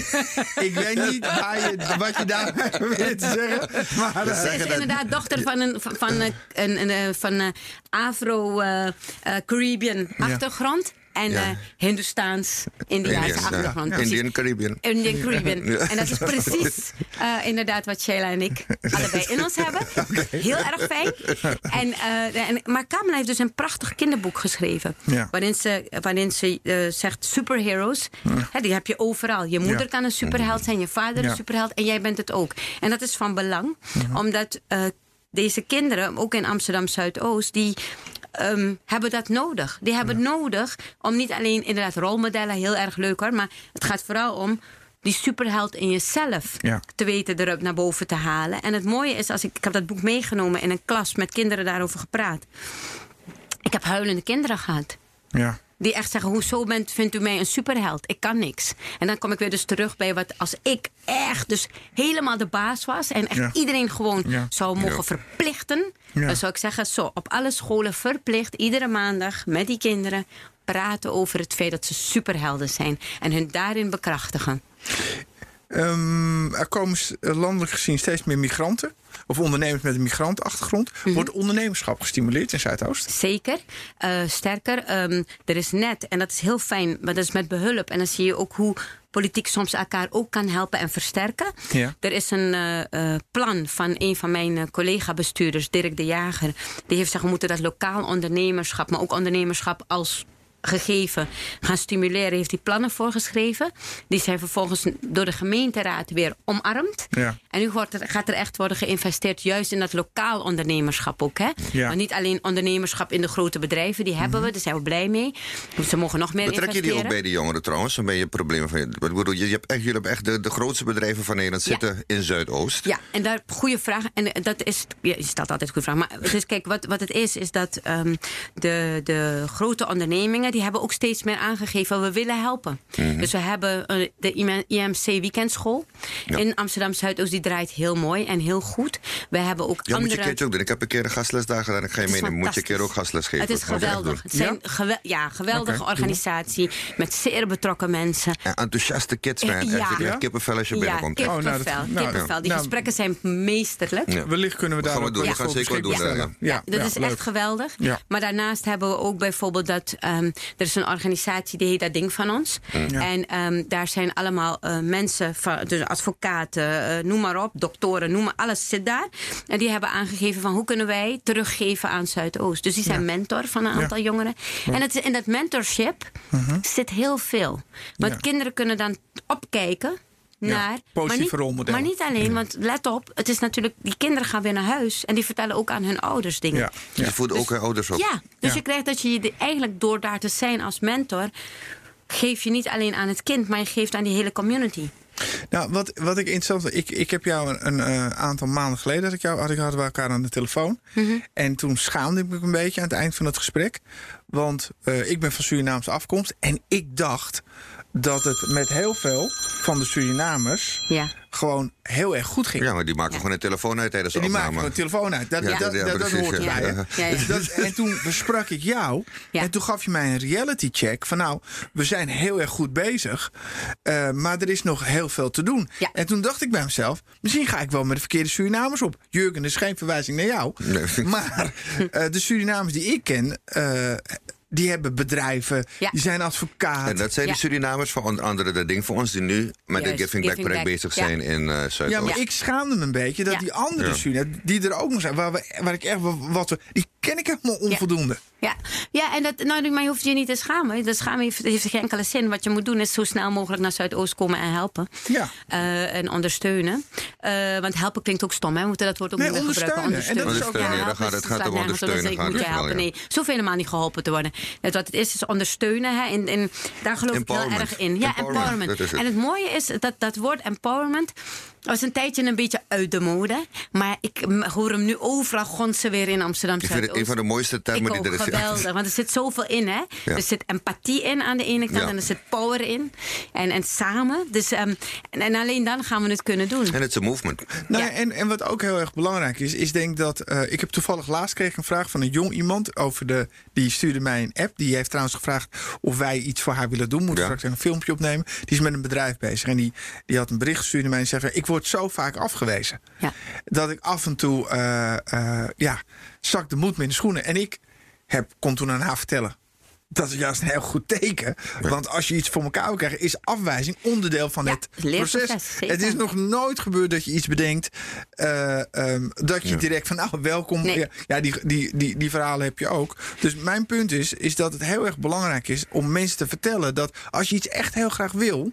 [0.68, 2.52] Ik weet niet waar je, wat je daar
[3.16, 3.68] te zeggen.
[3.98, 7.32] Maar, eh, Ze is inderdaad dochter van een, van, van, een, een, een, eh, van
[7.32, 7.54] een
[7.90, 10.92] Afro-Caribbean achtergrond.
[11.12, 11.42] En Ja.
[11.42, 13.90] eh Hindoestaans, Indiaanse achtergrond.
[13.90, 13.96] ja.
[13.98, 14.78] Indian Caribbean.
[14.80, 15.64] Indian Caribbean.
[15.64, 15.78] Ja.
[15.78, 19.80] En dat is precies eh, inderdaad wat Sheila en ik allebei in ons hebben.
[20.42, 21.12] Heel erg fijn.
[21.80, 24.94] En, eh, en, maar Kamala heeft dus een prachtig kinderboek geschreven.
[25.30, 26.60] Waarin ze, waarin ze
[26.92, 28.08] zegt superheroes.
[28.50, 29.44] Hè, die heb je overal.
[29.44, 31.74] Je moeder kan een superheld zijn, je vader een superheld.
[31.74, 32.52] En jij bent het ook.
[32.80, 33.76] En dat is van belang.
[34.14, 34.60] Omdat
[35.30, 37.74] deze kinderen, ook in Amsterdam Zuidoost, die
[38.30, 39.78] ehm, hebben dat nodig.
[39.80, 43.84] Die hebben het nodig om niet alleen inderdaad rolmodellen, heel erg leuk hoor, maar het
[43.84, 44.60] gaat vooral om
[45.00, 46.80] die superheld in jezelf Ja.
[46.94, 48.60] te weten erop naar boven te halen.
[48.62, 51.30] En het mooie is, als ik, ik heb dat boek meegenomen in een klas met
[51.32, 52.46] kinderen daarover gepraat.
[53.60, 54.96] Ik heb huilende kinderen gehad.
[55.28, 55.58] ja.
[55.78, 58.10] Die echt zeggen, hoezo bent, vindt u mij een superheld?
[58.10, 58.72] Ik kan niks.
[58.98, 62.46] En dan kom ik weer dus terug bij wat als ik echt dus helemaal de
[62.46, 63.10] baas was...
[63.10, 63.50] en echt Ja.
[63.52, 64.46] iedereen gewoon Ja.
[64.48, 65.02] zou mogen Ja.
[65.02, 65.92] verplichten...
[66.12, 68.54] Dan zou ik zeggen, zo, op alle scholen verplicht...
[68.54, 70.26] iedere maandag met die kinderen
[70.64, 72.98] praten over het feit dat ze superhelden zijn...
[73.20, 74.62] en hun daarin bekrachtigen.
[75.68, 78.92] Ehm, er komen landelijk gezien steeds meer migranten.
[79.30, 80.90] Of ondernemers met een migrantenachtergrond.
[81.04, 81.14] Mhm.
[81.14, 83.10] Wordt ondernemerschap gestimuleerd in Zuidoost?
[83.10, 83.58] Zeker.
[83.96, 87.48] Eh, sterker, ehm, er is net, en dat is heel fijn, maar dat is met
[87.48, 87.90] behulp.
[87.90, 88.74] En dan zie je ook hoe
[89.10, 91.52] politiek soms elkaar ook kan helpen en versterken.
[91.72, 91.94] Ja.
[92.00, 96.54] Er is een eh, eh, plan van een van mijn collega-bestuurders, Dirk de Jager.
[96.86, 100.24] Die heeft gezegd, we moeten dat lokaal ondernemerschap, maar ook ondernemerschap als
[100.68, 101.28] gegeven
[101.60, 102.36] gaan stimuleren.
[102.38, 103.72] Heeft die plannen voorgeschreven.
[104.08, 107.06] Die zijn vervolgens door de gemeenteraad weer omarmd.
[107.10, 107.36] Ja.
[107.50, 111.38] En nu wordt er, gaat er echt worden geïnvesteerd juist in dat lokaal ondernemerschap ook.
[111.38, 111.44] Hè?
[111.44, 111.52] Ja.
[111.72, 111.86] Mhm.
[111.86, 115.08] Maar niet alleen ondernemerschap in de grote bedrijven, die hebben we, daar zijn we blij
[115.08, 115.34] mee.
[115.88, 117.04] Ze mogen nog meer Betrek je die investeren.
[117.04, 117.94] ook bij de jongeren trouwens?
[117.94, 118.88] Dan ben je problemen van je.
[118.98, 121.70] Bedoel, je, je hebt echt, jullie hebben echt de, de grootste bedrijven van Nederland Ja.
[121.70, 122.84] zitten in Zuidoost.
[122.84, 124.04] Ja, en daar goede vraag.
[124.14, 124.86] En eh, dat is.
[125.02, 126.08] Ja, je stelt altijd goede vraag.
[126.08, 128.14] Maar is, kijk, wat, wat het is, is dat ehm,
[128.54, 130.50] de, de grote ondernemingen.
[130.58, 132.00] Die hebben ook steeds meer aangegeven.
[132.02, 132.80] we willen helpen.
[132.96, 133.18] Mhm.
[133.18, 134.32] Dus we hebben eh, de
[134.68, 135.84] IMC Weekendschool.
[136.26, 137.30] in Amsterdam Zuidoost.
[137.30, 138.98] Die draait heel mooi en heel goed.
[139.30, 140.16] We hebben ook Ja, moet je andere.
[140.20, 140.60] een keertje ook doen.
[140.60, 141.84] Ik heb een keer een gastles daar gedaan.
[141.84, 142.38] Ik ga je meenemen.
[142.38, 143.46] Moet je een keer ook gastles geven.
[143.46, 144.22] Het is moet je geweldig.
[144.22, 144.60] Het zijn
[145.02, 148.34] ja, geweldige organisatie met zeer betrokken mensen.
[148.42, 149.52] En enthousiaste kids, man.
[149.54, 149.58] Ja.
[149.60, 150.16] Echt, je krijgt Ja?
[150.16, 151.18] kippenvel als je Ja, binnenkomt.
[151.18, 151.28] echt.
[151.28, 151.86] Oh, nou, dat- kippenvel.
[151.94, 152.38] nou, kippenvel.
[152.40, 154.12] Die nou, gesprekken zijn meesterlijk.
[154.12, 154.26] Ja.
[154.26, 155.22] Wellicht kunnen we daar Gaan we doen.
[155.26, 156.36] We gaan zeker doen, stellen.
[156.40, 156.62] ja.
[156.64, 157.10] Ja, dat is leuk.
[157.10, 157.74] echt geweldig.
[157.78, 157.98] Ja.
[158.08, 159.94] Maar daarnaast hebben we ook bijvoorbeeld dat...
[159.98, 162.58] ehm, er is een organisatie die heet Dat Ding van Ons.
[162.72, 163.00] Ja.
[163.10, 168.10] En ehm, daar zijn allemaal eh, mensen, van, dus advocaten, eh, noem maar op, doktoren,
[168.10, 169.08] noem maar, alles zit daar.
[169.46, 172.62] En die hebben aangegeven van hoe kunnen wij teruggeven aan Zuidoost.
[172.62, 174.34] Dus die zijn mentor van een aantal jongeren.
[174.72, 176.10] En het, in dat mentorship
[176.62, 177.60] zit heel veel.
[177.96, 178.18] Want Ja.
[178.18, 178.96] kinderen kunnen dan
[179.26, 179.96] opkijken...
[180.38, 181.80] Naar, maar, positieve niet, rolmodellen.
[181.80, 185.04] maar niet alleen, want let op, het is natuurlijk, die kinderen gaan weer naar huis
[185.04, 186.58] en die vertellen ook aan hun ouders dingen.
[186.58, 186.70] Ja.
[186.92, 187.98] Je voedt ook hun ouders op.
[187.98, 188.56] Ja, dus Ja.
[188.56, 191.28] je krijgt dat je eigenlijk door daar te zijn als mentor,
[192.06, 194.88] geef je niet alleen aan het kind, maar je geeft aan die hele community.
[195.50, 198.78] Nou, wat, wat ik interessant vind, ik, ik heb jou een, een eh, aantal maanden
[198.78, 200.80] geleden dat ik jou had, ik hadden we elkaar aan de telefoon.
[200.94, 201.18] Mhm.
[201.32, 203.80] En toen schaamde ik me een beetje aan het eind van het gesprek.
[204.26, 207.42] Want eh, ik ben van Surinaamse afkomst en ik dacht
[207.92, 211.12] dat het met heel veel van de Surinamers Ja.
[211.30, 212.64] gewoon heel erg goed ging.
[212.64, 214.70] Ja, maar die maken gewoon een telefoon uit tijdens de En die maken opname.
[214.70, 215.30] gewoon een telefoon uit.
[215.30, 216.60] Dat, Ja, dat, ja, dat, dat precies, hoort ja.
[216.60, 216.68] erbij.
[216.70, 216.76] hè?
[216.76, 217.06] Ja, ja.
[217.06, 217.26] Ja, ja.
[217.26, 219.04] Dat- en toen besprak ik jou.
[219.30, 219.42] Ja.
[219.42, 221.06] En toen gaf je mij een reality check.
[221.06, 221.40] Van nou,
[221.72, 223.32] we zijn heel erg goed bezig.
[223.82, 225.68] eh, maar er is nog heel veel te doen.
[225.78, 225.90] Ja.
[225.92, 227.02] En toen dacht ik bij mezelf.
[227.20, 228.96] Misschien ga ik wel met de verkeerde Surinamers op.
[229.10, 230.52] Jurgen, dat is geen verwijzing naar jou.
[230.64, 231.04] Nee.
[231.04, 231.52] Maar
[231.90, 233.38] eh, de Surinamers die ik ken.
[233.44, 233.92] eh,
[234.48, 235.66] die hebben bedrijven.
[235.78, 235.90] Ja.
[235.90, 236.88] Die zijn advocaat.
[236.88, 237.32] En dat zijn Ja.
[237.32, 240.26] de Surinamers, van onder andere dat ding voor ons, die nu met Juist, de Giving
[240.26, 241.04] Back project bezig Ja.
[241.06, 241.78] zijn in eh Zuidoost.
[241.90, 242.22] Ja, maar Ja.
[242.22, 243.38] ik schaamde me een beetje dat Ja.
[243.38, 243.94] die andere Ja.
[243.94, 247.26] Surinamers, die er ook nog zijn, waar, we, waar ik echt wat, die ken ik
[247.26, 248.18] helemaal onvoldoende.
[248.40, 248.56] Ja,
[248.90, 250.84] ja en dat, nou, maar je hoeft je niet te schamen.
[250.84, 252.28] Dat schamen heeft, heeft geen enkele zin.
[252.28, 254.88] Wat je moet doen is zo snel mogelijk naar Zuidoost komen en helpen.
[255.06, 255.28] Ja.
[255.52, 256.84] Uh, en ondersteunen.
[257.20, 258.60] Uh, want helpen klinkt ook stom, hè?
[258.60, 259.82] We moeten dat woord ook nee, niet meer gebruiken.
[259.82, 260.22] Ondersteunen.
[260.22, 262.12] En dat is ook, ja, helpen, gaat, het gaat om ondersteunen.
[262.12, 262.76] Ik moet je helpen.
[262.76, 264.32] Nee, zo veel helemaal niet geholpen te worden.
[264.60, 265.96] Het, wat het is, is ondersteunen.
[265.96, 266.08] Hè?
[266.08, 266.50] En, en
[266.82, 267.98] daar geloof ik heel erg in.
[267.98, 268.70] Ja, empowerment.
[268.70, 268.92] empowerment.
[268.92, 271.12] En het mooie is dat dat woord empowerment
[271.68, 273.46] was een tijdje een beetje uit de mode.
[273.72, 277.16] Maar ik hoor hem nu overal gonsen weer in Amsterdam Ik vind het een van
[277.16, 278.24] de mooiste termen ik die er is.
[278.24, 279.68] geweldig, want er zit zoveel in.
[279.68, 279.82] Hè?
[280.04, 280.16] Ja.
[280.16, 281.88] Er zit empathie in aan de ene kant ja.
[281.88, 282.92] en er zit power in.
[283.32, 284.26] En, en samen.
[284.30, 284.58] Dus, um,
[285.10, 286.64] en, en, alleen dan gaan we het kunnen doen.
[286.66, 287.42] En het is een movement.
[287.68, 287.90] Nou, ja.
[287.90, 290.30] en, en wat ook heel erg belangrijk is, is denk dat...
[290.30, 293.28] Uh, ik heb toevallig laatst kreeg een vraag van een jong iemand over de...
[293.52, 294.56] Die stuurde mij een app.
[294.56, 297.04] Die heeft trouwens gevraagd of wij iets voor haar willen doen.
[297.04, 298.26] Moeten straks een filmpje opnemen.
[298.44, 299.48] Die is met een bedrijf bezig.
[299.48, 299.72] En die,
[300.06, 301.30] die had een bericht gestuurd naar mij en zei...
[301.32, 302.80] Ik word zo vaak afgewezen.
[302.98, 303.12] Ja.
[303.44, 305.82] Dat ik af en toe, uh, uh, ja,
[306.20, 307.24] zak de moed me in de schoenen.
[307.24, 307.58] En ik
[308.06, 309.36] heb, kon toen aan haar vertellen
[309.88, 311.34] dat is juist een heel goed teken.
[311.62, 311.68] Ja.
[311.68, 315.30] Want als je iets voor elkaar wil krijgen, is afwijzing onderdeel van ja, het proces.
[315.58, 317.68] Het is nog nooit gebeurd dat je iets bedenkt.
[318.16, 319.56] Uh, um, dat je ja.
[319.56, 320.62] direct van nou welkom.
[320.62, 320.86] Nee.
[321.06, 322.96] Ja, die, die, die, die verhalen heb je ook.
[323.20, 326.74] Dus mijn punt is, is dat het heel erg belangrijk is om mensen te vertellen
[326.74, 328.52] dat als je iets echt heel graag wil,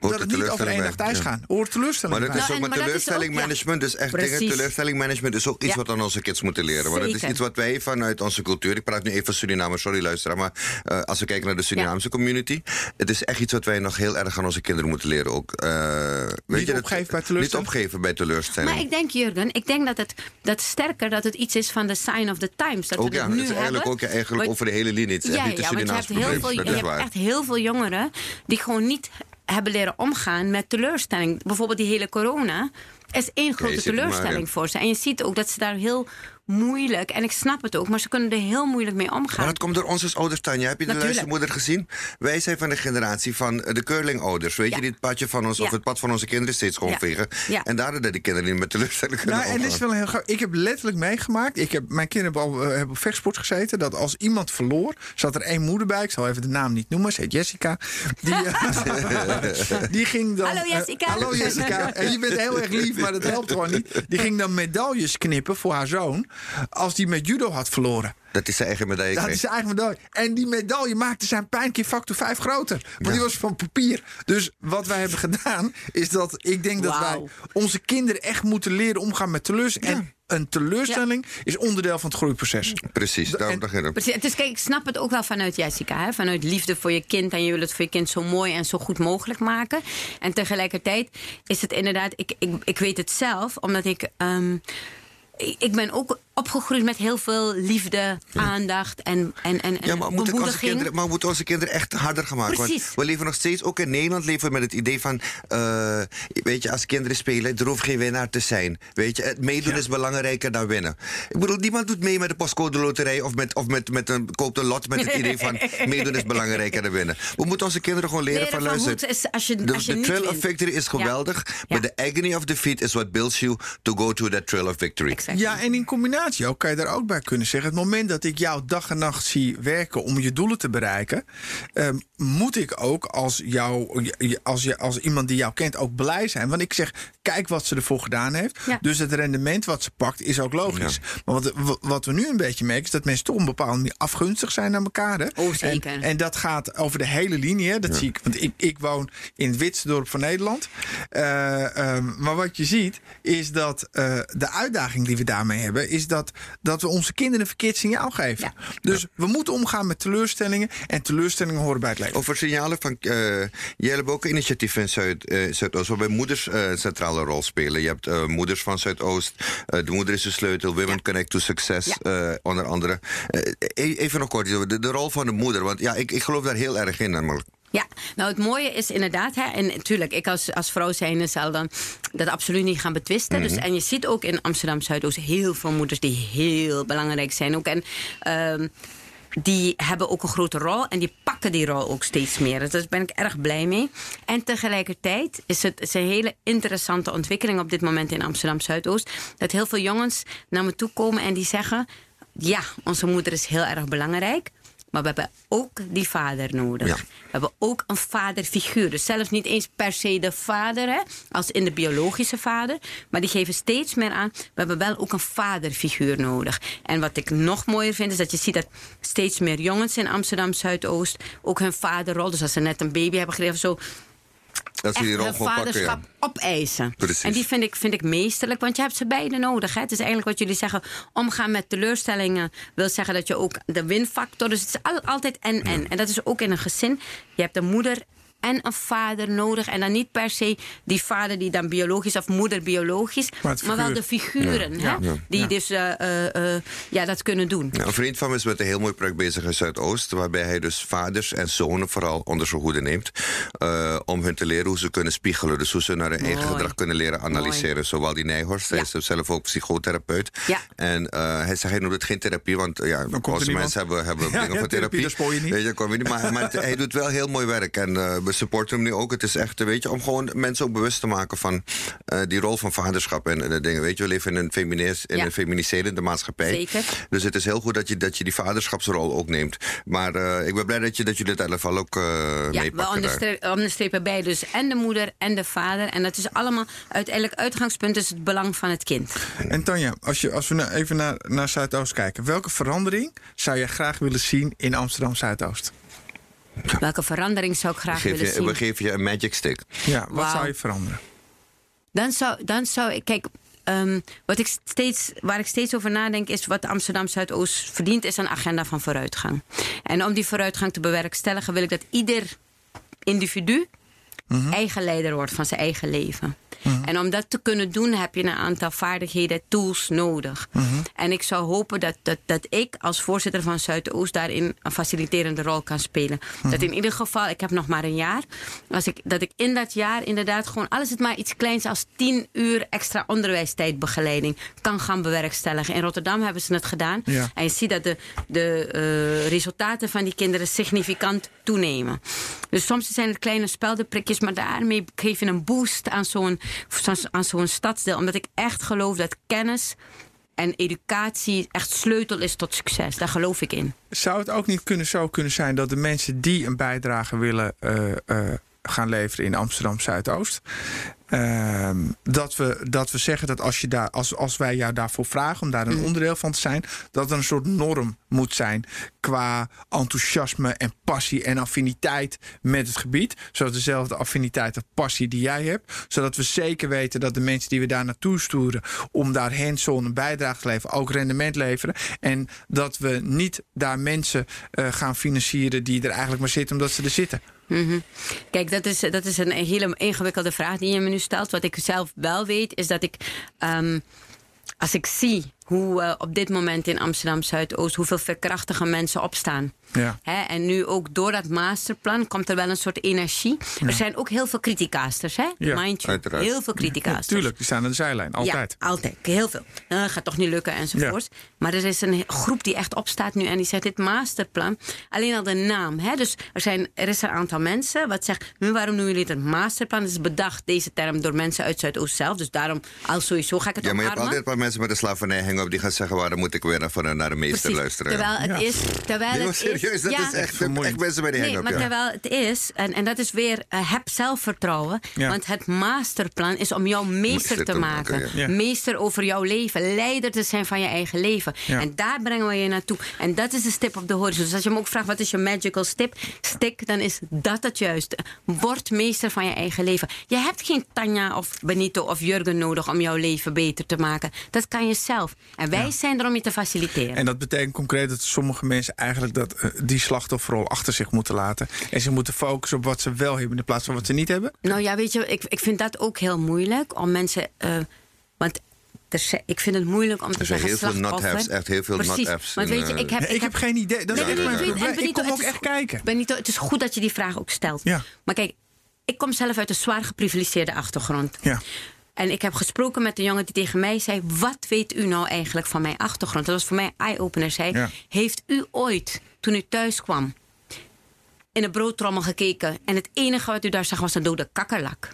[0.00, 1.42] dat het niet over één dag thuis gaan.
[1.46, 2.18] Hoort teleurstelling.
[2.18, 3.80] Maar dat is ook met teleurstelling management.
[3.80, 4.38] Dus echt dingen.
[4.38, 6.90] Teleurstelling management is ook iets wat aan onze kids moeten leren.
[6.90, 8.76] Want het is iets wat wij vanuit onze cultuur.
[8.76, 10.36] Ik praat nu even Suriname, sorry luisteraar.
[10.36, 10.47] Maar
[10.84, 12.16] uh, als we kijken naar de Surinaamse ja.
[12.16, 12.62] community,
[12.96, 15.32] het is echt iets wat wij nog heel erg aan onze kinderen moeten leren.
[15.32, 17.40] Ook, uh, niet weet je, opgeven dat, bij teleurstelling?
[17.40, 18.72] Niet opgeven bij teleurstelling.
[18.72, 21.86] Maar ik denk, Jurgen, ik denk dat het dat sterker dat het iets is van
[21.86, 22.88] de sign of the times.
[22.88, 24.04] Dat ook we ja, het nu het is eigenlijk hebben.
[24.04, 25.14] ook eigenlijk want, over de hele linie.
[25.14, 27.44] Het is ja, niet de ja, want je hebt, heel veel, je hebt echt heel
[27.44, 28.10] veel jongeren
[28.46, 29.10] die gewoon niet
[29.44, 31.42] hebben leren omgaan met teleurstelling.
[31.42, 32.70] Bijvoorbeeld die hele corona
[33.10, 34.46] is één grote teleurstelling maar, ja.
[34.46, 34.78] voor ze.
[34.78, 36.08] En je ziet ook dat ze daar heel
[36.48, 39.36] moeilijk, en ik snap het ook, maar ze kunnen er heel moeilijk mee omgaan.
[39.36, 40.68] Maar dat komt door ons als ouders, Tanja.
[40.68, 41.04] Heb je de Natuurlijk.
[41.04, 41.88] luistermoeder gezien?
[42.18, 44.56] Wij zijn van de generatie van de curlingouders.
[44.56, 44.76] Weet ja.
[44.76, 45.64] je, dit padje van ons, ja.
[45.64, 47.28] of het pad van onze kinderen steeds schoonvegen.
[47.48, 47.62] Ja.
[47.64, 50.06] En daardoor dat die kinderen niet met teleurstelling kunnen nou, en dit is wel heel
[50.06, 50.22] graag.
[50.24, 53.78] Ik heb letterlijk meegemaakt, ik heb, mijn kinderen hebben, al, uh, hebben op vechtsport gezeten,
[53.78, 56.88] dat als iemand verloor, zat er één moeder bij, ik zal even de naam niet
[56.88, 57.78] noemen, ze heet Jessica.
[58.20, 60.46] Die, uh, die ging dan...
[60.46, 61.06] Hallo Jessica.
[61.06, 61.94] Uh, hallo Jessica.
[61.94, 64.02] En je bent heel erg lief, maar dat helpt gewoon niet.
[64.08, 66.26] Die ging dan medailles knippen voor haar zoon
[66.68, 68.14] als die met judo had verloren.
[68.32, 69.14] Dat is zijn eigen medaille.
[69.14, 69.98] Dat is zijn eigen medaille.
[70.10, 72.80] En die medaille maakte zijn pijn keer factor 5 groter.
[72.92, 73.10] Want ja.
[73.10, 74.02] die was van papier.
[74.24, 76.92] Dus wat wij hebben gedaan, is dat ik denk wow.
[76.92, 79.98] dat wij onze kinderen echt moeten leren omgaan met teleurstelling.
[79.98, 80.04] Ja.
[80.04, 81.40] En een teleurstelling ja.
[81.44, 82.72] is onderdeel van het groeiproces.
[82.92, 83.92] Precies, daarom begin ik.
[83.92, 84.20] Precies.
[84.20, 86.04] Dus kijk, ik snap het ook wel vanuit Jessica.
[86.04, 86.12] Hè?
[86.12, 87.32] Vanuit liefde voor je kind.
[87.32, 89.80] En je wil het voor je kind zo mooi en zo goed mogelijk maken.
[90.20, 91.08] En tegelijkertijd
[91.46, 92.12] is het inderdaad...
[92.16, 94.08] Ik, ik, ik weet het zelf, omdat ik...
[94.16, 94.60] Um,
[95.58, 100.42] ik ben ook opgegroeid met heel veel liefde, aandacht en, en, en, ja, maar moeten
[100.42, 102.80] onze kinderen, maar moeten onze kinderen echt harder gemaakt worden?
[102.94, 105.20] We leven nog steeds, ook in Nederland leven we met het idee van...
[105.52, 108.78] Uh, weet je, als kinderen spelen, er hoeft geen winnaar te zijn.
[108.94, 109.78] Weet je, het meedoen ja.
[109.78, 110.96] is belangrijker dan winnen.
[111.28, 113.20] Ik bedoel, niemand doet mee met de postcode loterij...
[113.20, 115.58] of, met, of met, met een, koopt een lot met het idee van...
[115.88, 117.16] meedoen is belangrijker dan winnen.
[117.36, 118.68] We moeten onze kinderen gewoon leren, leren van...
[118.68, 121.46] luister, is als je, de, als je the thrill of victory is geweldig...
[121.68, 123.56] maar de agony of defeat is what builds you...
[123.82, 125.10] to go to that thrill of victory.
[125.10, 125.44] Exactly.
[125.44, 127.70] Ja, en in combinatie ook, kan je daar ook bij kunnen zeggen.
[127.70, 131.24] Het moment dat ik jou dag en nacht zie werken om je doelen te bereiken,
[131.74, 134.02] um, moet ik ook als, jou,
[134.42, 136.48] als, als iemand die jou kent ook blij zijn.
[136.48, 138.58] Want ik zeg, kijk wat ze ervoor gedaan heeft.
[138.66, 138.78] Ja.
[138.80, 140.94] Dus het rendement wat ze pakt is ook logisch.
[140.94, 141.20] Ja.
[141.24, 143.94] Maar wat, wat we nu een beetje merken is dat mensen toch een bepaalde manier
[143.96, 145.18] afgunstig zijn naar elkaar.
[145.18, 145.26] Hè?
[145.34, 145.92] Oh, zeker.
[145.92, 147.70] En, en, dat gaat over de hele linie.
[147.70, 147.78] Hè?
[147.78, 147.96] Dat ja.
[147.96, 150.68] zie ik, want ik, ik woon in het witste dorp van Nederland.
[151.10, 155.90] Uh, um, maar wat je ziet is dat uh, de uitdaging die we daarmee hebben,
[155.90, 156.17] is dat,
[156.62, 158.52] dat we onze kinderen een verkeerd signaal geven.
[158.80, 160.68] Dus we moeten omgaan met teleurstellingen.
[160.86, 162.14] En teleurstellingen horen bij het leven.
[162.14, 162.96] Over signalen van.
[163.00, 163.12] Uh,
[163.76, 167.80] jij hebt ook initiatieven in Zuid, uh, Zuidoost, waarbij moeders uh, centrale rol spelen.
[167.80, 169.34] Je hebt uh, moeders van Zuidoost.
[169.38, 170.74] Uh, de moeder is de sleutel.
[170.74, 171.02] Women ja.
[171.02, 172.30] Connect to Success, ja.
[172.30, 173.00] uh, onder andere.
[173.30, 175.64] Uh, even nog kort, de, de, rol van de moeder.
[175.64, 177.46] Want ja, ik, ik geloof daar heel erg in namelijk.
[177.70, 181.50] Ja, nou het mooie is inderdaad, hè, en natuurlijk, ik als, als vrouw zijnde zal
[181.50, 181.70] dan
[182.12, 183.38] dat absoluut niet gaan betwisten.
[183.38, 183.54] Mm -hmm.
[183.54, 187.56] dus, en je ziet ook in Amsterdam Zuidoost heel veel moeders die heel belangrijk zijn.
[187.56, 187.84] Ook en
[188.60, 188.68] uh,
[189.42, 192.58] die hebben ook een grote rol en die pakken die rol ook steeds meer.
[192.58, 193.90] Dus daar ben ik erg blij mee.
[194.24, 199.10] En tegelijkertijd is het is een hele interessante ontwikkeling op dit moment in Amsterdam Zuidoost.
[199.36, 201.86] Dat heel veel jongens naar me toe komen en die zeggen:
[202.32, 204.50] Ja, onze moeder is heel erg belangrijk.
[204.90, 206.88] Maar we hebben ook die vader nodig.
[206.88, 206.94] Ja.
[206.94, 208.90] We hebben ook een vaderfiguur.
[208.90, 212.78] Dus zelfs niet eens per se de vader, hè, als in de biologische vader.
[213.10, 214.30] Maar die geven steeds meer aan.
[214.32, 216.60] We hebben wel ook een vaderfiguur nodig.
[216.82, 218.66] En wat ik nog mooier vind, is dat je ziet dat
[219.00, 222.30] steeds meer jongens in Amsterdam Zuidoost ook hun vaderrol.
[222.30, 223.78] Dus als ze net een baby hebben gekregen of zo,
[224.80, 225.34] Dat ze pakken.
[225.34, 226.08] vaderschap Ja.
[226.18, 226.94] opeisen.
[226.96, 227.22] Precies.
[227.22, 229.74] En die vind ik, vind ik meesterlijk, want je hebt ze beide nodig.
[229.74, 229.80] Hè?
[229.80, 233.84] Het is eigenlijk wat jullie zeggen, omgaan met teleurstellingen wil zeggen dat je ook de
[233.84, 235.88] winfactor, dus het is al- altijd en en.
[235.88, 237.00] En dat is ook in een gezin.
[237.34, 237.98] Je hebt een moeder
[238.40, 239.66] en een vader nodig.
[239.66, 243.92] En dan niet per se die vader die dan biologisch of moeder biologisch, Maar wel
[243.92, 244.96] de figuren hè?
[245.00, 245.16] Ja.
[245.28, 245.46] Die Ja.
[245.46, 247.68] dus eh, eh, eh, ja, dat kunnen doen.
[247.72, 250.10] Ja, een vriend van me is met een heel mooi project bezig in Zuidoost.
[250.10, 253.10] Waarbij hij dus vaders en zonen vooral onder zijn hoede neemt.
[253.58, 255.58] eh, om hun te leren hoe ze kunnen spiegelen.
[255.58, 257.86] Dus hoe ze naar hun eigen gedrag kunnen leren analyseren.
[257.86, 258.84] Zowel die Nijhorst, hij Ja.
[258.98, 260.30] is zelf ook psychotherapeut.
[260.46, 260.58] Ja.
[260.76, 262.56] En eh, hij zegt, hij noemt het geen therapie.
[262.56, 265.52] Want ja, onze mensen hebben, hebben Ja, dingen ja, voor therapie, spoor je niet.
[265.52, 266.08] Weet je, kom je niet.
[266.08, 267.76] Maar, maar hij doet wel heel mooi werk.
[267.76, 269.10] En eh, we supporten hem nu ook.
[269.10, 271.62] Het is echt, weet je, om gewoon mensen ook bewust te maken van
[272.04, 273.82] eh, die rol van vaderschap en, en de dingen.
[273.82, 275.24] Weet je, we leven in een, feminis, in Ja.
[275.24, 276.50] een feminiserende maatschappij.
[276.54, 277.06] Zeker.
[277.10, 279.56] Dus het is heel goed dat je, dat je die vaderschapsrol ook neemt.
[279.84, 282.02] Maar eh, ik ben blij dat je, dat jullie het in ieder geval ook eh
[282.02, 282.94] Ja, we meepakken.
[282.94, 285.88] onderstre- onderstrepen bij dus en de moeder en de vader.
[285.88, 289.12] En dat is allemaal uiteindelijk uitgangspunt is het belang van het kind.
[289.48, 292.24] En Tanja, als, je, als we nou even naar, naar Zuidoost kijken.
[292.24, 295.72] Welke verandering zou je graag willen zien in Amsterdam Zuidoost?
[296.80, 298.46] Welke verandering zou ik graag willen je, zien?
[298.46, 299.62] we geven je een magic stick.
[299.84, 300.98] Ja, wat zou je veranderen?
[301.90, 303.26] Dan zou, dan zou ik, kijk,
[303.64, 308.16] ehm, wat ik steeds, waar ik steeds over nadenk is wat Amsterdam Zuidoost verdient, is
[308.16, 309.42] een agenda van vooruitgang.
[309.82, 312.22] En om die vooruitgang te bewerkstelligen, wil ik dat ieder
[313.02, 313.66] individu
[314.50, 316.36] eigen leider wordt van zijn eigen leven.
[316.84, 320.48] En om dat te kunnen doen, heb je een aantal vaardigheden, tools nodig.
[320.94, 325.42] En ik zou hopen dat, dat, dat ik als voorzitter van Zuidoost daarin een faciliterende
[325.42, 326.18] rol kan spelen.
[326.50, 328.22] Dat in ieder geval, ik heb nog maar een jaar,
[328.70, 331.86] als ik, dat ik in dat jaar inderdaad gewoon, alles het maar iets kleins als
[331.96, 335.74] 10 uur extra onderwijstijdbegeleiding kan gaan bewerkstelligen.
[335.74, 337.02] In Rotterdam hebben ze het gedaan.
[337.04, 337.30] Ja.
[337.34, 337.96] En je ziet dat de,
[338.26, 342.00] de eh, resultaten van die kinderen significant toenemen.
[342.50, 346.37] Dus soms zijn het kleine speldenprikjes, maar daarmee geef je een boost aan zo'n
[347.10, 347.96] aan zo'n stadsdeel.
[347.96, 349.74] Omdat ik echt geloof dat kennis
[350.34, 352.96] en educatie echt sleutel is tot succes.
[352.96, 353.72] Daar geloof ik in.
[353.90, 357.54] Zou het ook niet kunnen, zo kunnen zijn dat de mensen die een bijdrage willen
[357.58, 360.40] eh, eh, gaan leveren in Amsterdam Zuidoost.
[361.06, 365.04] ehm, dat, we, dat we zeggen dat als, je daar, als, als wij jou daarvoor
[365.04, 368.64] vragen om daar een onderdeel van te zijn, dat er een soort norm moet zijn
[369.00, 373.14] qua enthousiasme en passie en affiniteit met het gebied.
[373.32, 375.72] Zoals dezelfde affiniteit en passie die jij hebt.
[375.88, 379.84] Zodat we zeker weten dat de mensen die we daar naartoe sturen om daar hands-on
[379.84, 381.74] een bijdrage te leveren, ook rendement leveren.
[382.00, 386.70] En dat we niet daar mensen eh, gaan financieren die er eigenlijk maar zitten omdat
[386.70, 387.20] ze er zitten.
[387.46, 387.78] Mhm.
[388.30, 391.30] Kijk, dat is, dat is een hele ingewikkelde vraag die je me nu stelt.
[391.30, 392.94] Wat ik zelf wel weet, is dat ik.
[393.38, 393.78] ehm,
[394.58, 399.52] als ik zie hoe eh, op dit moment in Amsterdam Zuidoost, hoeveel verkrachtige mensen opstaan.
[399.72, 399.98] Ja.
[400.02, 403.36] Hè, en nu ook door dat masterplan komt er wel een soort energie.
[403.66, 405.28] Er zijn ook heel veel criticasters, hè?
[405.38, 405.92] Ja, Mind you.
[405.92, 406.24] uiteraard.
[406.24, 407.06] Heel veel criticasters.
[407.06, 408.56] Tuurlijk, die staan aan de zijlijn, altijd.
[408.58, 408.96] Ja, altijd.
[409.02, 409.42] Heel veel.
[409.68, 411.08] Uh, gaat toch niet lukken enzovoort.
[411.38, 414.58] Maar er is een groep die echt opstaat nu en die zegt dit masterplan.
[414.88, 415.78] Alleen al de naam.
[415.78, 415.96] Hè?
[415.96, 419.16] Dus er, zijn, er is een aantal mensen wat zegt, "Hm, waarom noemen jullie het
[419.18, 419.80] een masterplan?
[419.82, 422.16] Het is bedacht, deze term, door mensen uit Zuidoost zelf.
[422.16, 424.60] Dus daarom, al sowieso ga ik het Ja, maar je hebt altijd een paar mensen
[424.60, 427.08] met een slavernij hangen op die gaan zeggen: waarom moet ik weer naar, van- naar
[427.10, 427.58] de meester Precies.
[427.58, 427.92] luisteren?
[427.92, 428.46] Terwijl het Ja.
[428.46, 428.56] is.
[428.86, 430.66] Terwijl serieus, dat ja, is echt, vermoeiend.
[430.74, 431.58] echt mensen bij die Nee, maar ja.
[431.58, 434.80] terwijl het is, en, en dat is weer, eh, heb zelfvertrouwen.
[434.94, 435.08] Ja.
[435.08, 437.94] Want het masterplan is om jou meester, Meester te, te maken.
[437.98, 438.26] maken, ja.
[438.28, 438.34] Ja.
[438.34, 439.74] Meester over jouw leven.
[439.74, 441.32] Leider te zijn van je eigen leven.
[441.46, 441.60] Ja.
[441.60, 442.76] En daar brengen we je naartoe.
[442.98, 444.24] En dat is de stip op de horizon.
[444.24, 445.94] Dus als je me ook vraagt, wat is je magical stip?
[446.20, 447.98] Stick, dan is dat het juiste.
[448.24, 449.88] Word meester van je eigen leven.
[450.06, 454.10] Je hebt geen Tanja of Benito of Jurgen nodig om jouw leven beter te maken.
[454.30, 455.14] Dat kan je zelf.
[455.36, 456.96] En wij zijn er om je te faciliteren.
[456.96, 461.14] En dat betekent concreet dat sommige mensen eigenlijk dat, eh, die slachtofferrol achter zich moeten
[461.14, 461.48] laten.
[461.70, 464.08] En ze moeten focussen op wat ze wel hebben in plaats van wat ze niet
[464.08, 464.32] hebben.
[464.40, 467.28] Nou ja, weet je, ik, ik vind dat ook heel moeilijk om mensen.
[467.36, 467.56] eh,
[468.16, 468.40] want
[468.88, 470.58] er, ik vind het moeilijk om te Er zijn zeggen.
[470.58, 471.96] heel veel not-haves, echt heel veel Precies.
[471.96, 473.00] not-haves Want weet je, eh, ik heb.
[473.00, 473.84] Nee, ik heb geen idee.
[473.84, 474.24] Dat is Nee, echt
[474.76, 475.80] nee, Ik kom ook het is echt goed- kijken.
[475.84, 477.60] Benito, het is goed dat je die vraag ook stelt.
[477.64, 477.82] Ja.
[478.04, 478.32] Maar kijk,
[478.84, 481.16] ik kom zelf uit een zwaar geprivilegeerde achtergrond.
[481.20, 481.40] Ja.
[481.94, 485.08] En ik heb gesproken met een jongen die tegen mij zei: Wat weet u nou
[485.08, 486.26] eigenlijk van mijn achtergrond?
[486.26, 487.30] Dat was voor mij een eye-opener.
[487.30, 487.70] Zei: Ja.
[487.88, 490.14] Heeft u ooit, toen u thuis kwam,
[491.32, 494.88] in een broodtrommel gekeken en het enige wat u daar zag was een dode kakkerlak?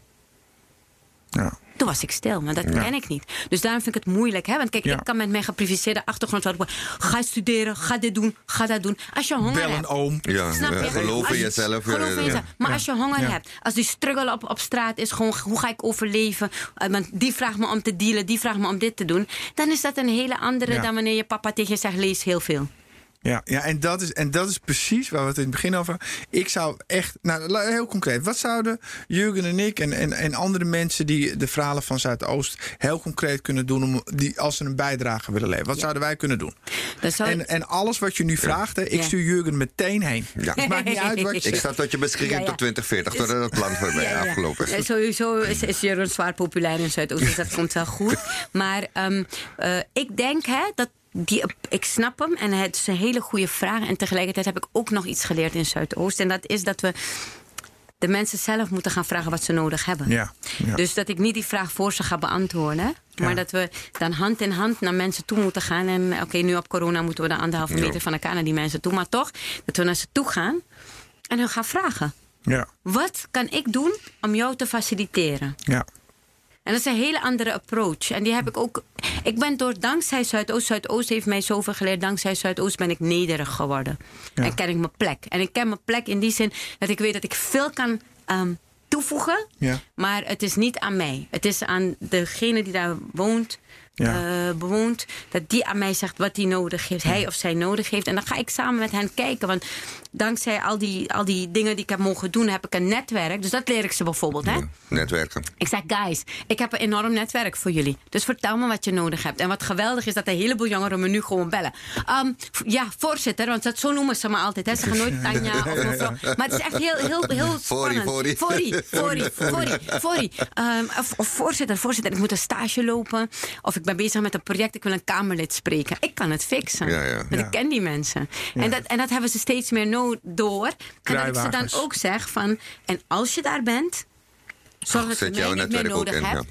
[1.30, 1.58] Ja.
[1.76, 3.24] Toen was ik stil, maar dat ken ik niet.
[3.48, 4.46] Dus daarom vind ik het moeilijk.
[4.46, 4.56] Hè?
[4.56, 4.92] Want kijk, Ja.
[4.98, 6.44] ik kan met mijn geprivilegeerde achtergrond...
[6.44, 6.66] roepen,
[6.98, 8.98] Ga studeren, ga dit doen, ga dat doen.
[9.14, 9.78] Als je honger Bel hebt...
[9.78, 10.18] een oom.
[10.22, 10.90] Ja, Snap ja, je?
[10.90, 11.84] geloof in je- jezelf.
[11.84, 12.42] Geloof in jezelf.
[12.58, 12.74] Maar Ja.
[12.74, 13.30] als je honger Ja.
[13.30, 16.50] hebt, als die struggle op, op straat is, gewoon hoe ga ik overleven?
[16.74, 19.28] Eh, Want die vraagt me om te dealen, die vraagt me om dit te doen.
[19.54, 20.82] Dan is dat een hele andere Ja.
[20.82, 22.68] dan wanneer je papa tegen je zegt: lees heel veel.
[23.24, 25.74] Ja, ja en, dat is, en dat is precies waar we het in het begin
[25.76, 25.96] over
[26.30, 30.64] Ik zou echt, nou heel concreet, wat zouden Jurgen en ik en, en, en andere
[30.64, 34.76] mensen die de verhalen van Zuidoost heel concreet kunnen doen om die, als ze een
[34.76, 35.70] bijdrage willen leveren?
[35.70, 36.54] Wat zouden wij kunnen doen?
[37.00, 39.02] Zou En, en alles wat je nu vraagt, hè, ik Ja.
[39.02, 40.26] stuur Jurgen meteen heen.
[40.40, 40.52] Ja.
[40.56, 41.58] Het maakt niet uit wat je Ik zegt.
[41.58, 42.44] sta tot je beschikking Ja, ja.
[42.44, 44.86] tot 2040, totdat het plan voor mij afgelopen Ja, is.
[44.86, 48.16] sowieso is, is Jeroen zwaar populair in Zuidoost, dus dat komt wel goed.
[48.52, 49.24] Maar ehm,
[49.56, 50.88] eh, ik denk hè, dat.
[51.16, 53.88] Die, ik snap hem en het is een hele goede vraag.
[53.88, 56.20] En tegelijkertijd heb ik ook nog iets geleerd in Zuidoost.
[56.20, 56.92] En dat is dat we
[57.98, 60.08] de mensen zelf moeten gaan vragen wat ze nodig hebben.
[60.08, 60.32] Ja,
[60.66, 60.74] ja.
[60.76, 62.94] Dus dat ik niet die vraag voor ze ga beantwoorden.
[63.16, 63.34] Maar Ja.
[63.34, 65.88] dat we dan hand in hand naar mensen toe moeten gaan.
[65.88, 68.80] En oké, nu op corona moeten we dan anderhalve meter van elkaar naar die mensen
[68.80, 68.92] toe.
[68.92, 69.30] Maar toch,
[69.64, 70.60] dat we naar ze toe gaan
[71.28, 72.12] en hun gaan vragen.
[72.42, 75.54] Ja, Wat kan ik doen om jou te faciliteren?
[75.58, 75.86] ja.
[76.64, 78.10] En dat is een hele andere approach.
[78.10, 78.82] En die heb ik ook.
[79.22, 80.66] Ik ben door dankzij Zuidoost.
[80.66, 82.00] Zuidoost heeft mij zoveel geleerd.
[82.00, 83.98] Dankzij Zuidoost ben ik nederig geworden.
[84.34, 84.42] Ja.
[84.42, 85.24] En ken ik mijn plek.
[85.28, 88.00] En ik ken mijn plek in die zin dat ik weet dat ik veel kan
[88.24, 88.52] ehm,
[88.88, 89.46] toevoegen.
[89.58, 89.80] Ja.
[89.94, 91.26] Maar het is niet aan mij.
[91.30, 93.58] Het is aan degene die daar woont.
[93.94, 94.48] Ja.
[94.48, 97.90] eh, bewoont, dat die aan mij zegt wat hij nodig heeft, hij of zij nodig
[97.90, 98.06] heeft.
[98.06, 99.48] En dan ga ik samen met hen kijken.
[99.48, 99.64] Want
[100.10, 103.42] dankzij al die, al die dingen die ik heb mogen doen, heb ik een netwerk.
[103.42, 104.46] Dus dat leer ik ze bijvoorbeeld.
[104.46, 104.58] Hè?
[104.88, 105.42] Netwerken.
[105.56, 107.96] Ik zeg, guys, ik heb een enorm netwerk voor jullie.
[108.08, 109.40] Dus vertel me wat je nodig hebt.
[109.40, 111.72] En wat geweldig is dat een heleboel jongeren me nu gewoon bellen.
[112.06, 112.32] Ehm,
[112.66, 114.66] ja, voorzitter, want dat, zo noemen ze me altijd.
[114.66, 114.74] Hè.
[114.74, 116.12] Ze zeggen nooit Tanja of mevrouw.
[116.36, 118.02] Maar het is echt heel, heel, heel spannend.
[118.02, 118.82] Fori, fori,
[119.30, 120.30] fori, fori.
[120.54, 123.30] Ehm, of, of voorzitter, voorzitter, ik moet een stage lopen.
[123.62, 125.96] Of ik ben bezig met een project, ik wil een Kamerlid spreken.
[126.00, 126.88] Ik kan het fixen.
[126.88, 127.16] Ja, ja.
[127.16, 127.38] Want Ja.
[127.44, 128.28] ik ken die mensen.
[128.54, 130.66] En, dat, en dat hebben ze steeds meer no door.
[131.02, 132.58] En dat ik ze dan ook zeg van...
[132.84, 134.04] En als je daar bent...
[134.78, 136.44] Zorg dat je mij niet meer nodig hebt.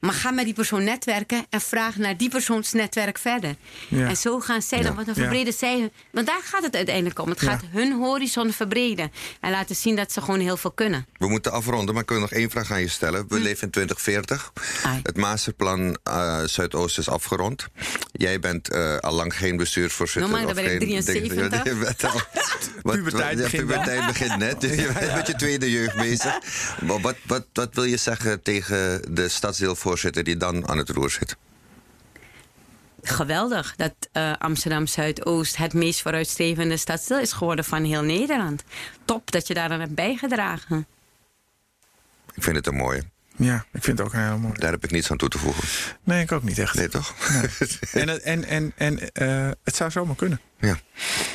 [0.00, 3.54] Maar ga met die persoon netwerken en vraag naar die persoons netwerk verder.
[3.88, 4.08] Ja.
[4.08, 4.94] En zo gaan zij dan, Ja.
[4.94, 5.20] want dan Ja.
[5.22, 5.90] verbreden zij.
[6.10, 7.28] Want daar gaat het uiteindelijk om.
[7.28, 7.50] Het Ja.
[7.50, 9.12] gaat hun horizon verbreden.
[9.40, 11.06] En laten zien dat ze gewoon heel veel kunnen.
[11.18, 13.24] We moeten afronden, maar ik wil nog één vraag aan je stellen.
[13.28, 14.52] We leven in 2040.
[14.82, 14.86] Hm.
[14.86, 15.00] Ai.
[15.02, 17.66] Het masterplan eh, Zuidoost is afgerond.
[18.12, 20.30] Jij bent eh, al lang geen bestuursvoorzitter.
[20.30, 21.50] Normaal, dan ben ik geen- 73.
[21.50, 22.20] Ja, je bent al-
[22.82, 24.60] wat- Puberteit begint puberteit begint net.
[24.60, 26.38] Dus je bent met je tweede jeugd bezig.
[26.82, 29.94] Maar wat, wat, wat wil je zeggen tegen de stadsdeelvoorzitter
[30.24, 31.36] die dan aan het roer zit?
[33.02, 38.64] Geweldig dat eh, Amsterdam Zuidoost het meest vooruitstrevende stadsdeel is geworden van heel Nederland.
[39.04, 40.86] Top dat je daaraan hebt bijgedragen.
[42.34, 43.02] Ik vind het een mooie.
[43.38, 44.54] Ja, ik vind het ook heel mooi.
[44.58, 45.68] Daar heb ik niets aan toe te voegen.
[46.04, 46.74] Nee, ik ook niet echt.
[46.74, 47.14] Nee, toch?
[47.92, 50.40] En, het- en, en, en eh, het zou zomaar kunnen.
[50.60, 50.72] Ja.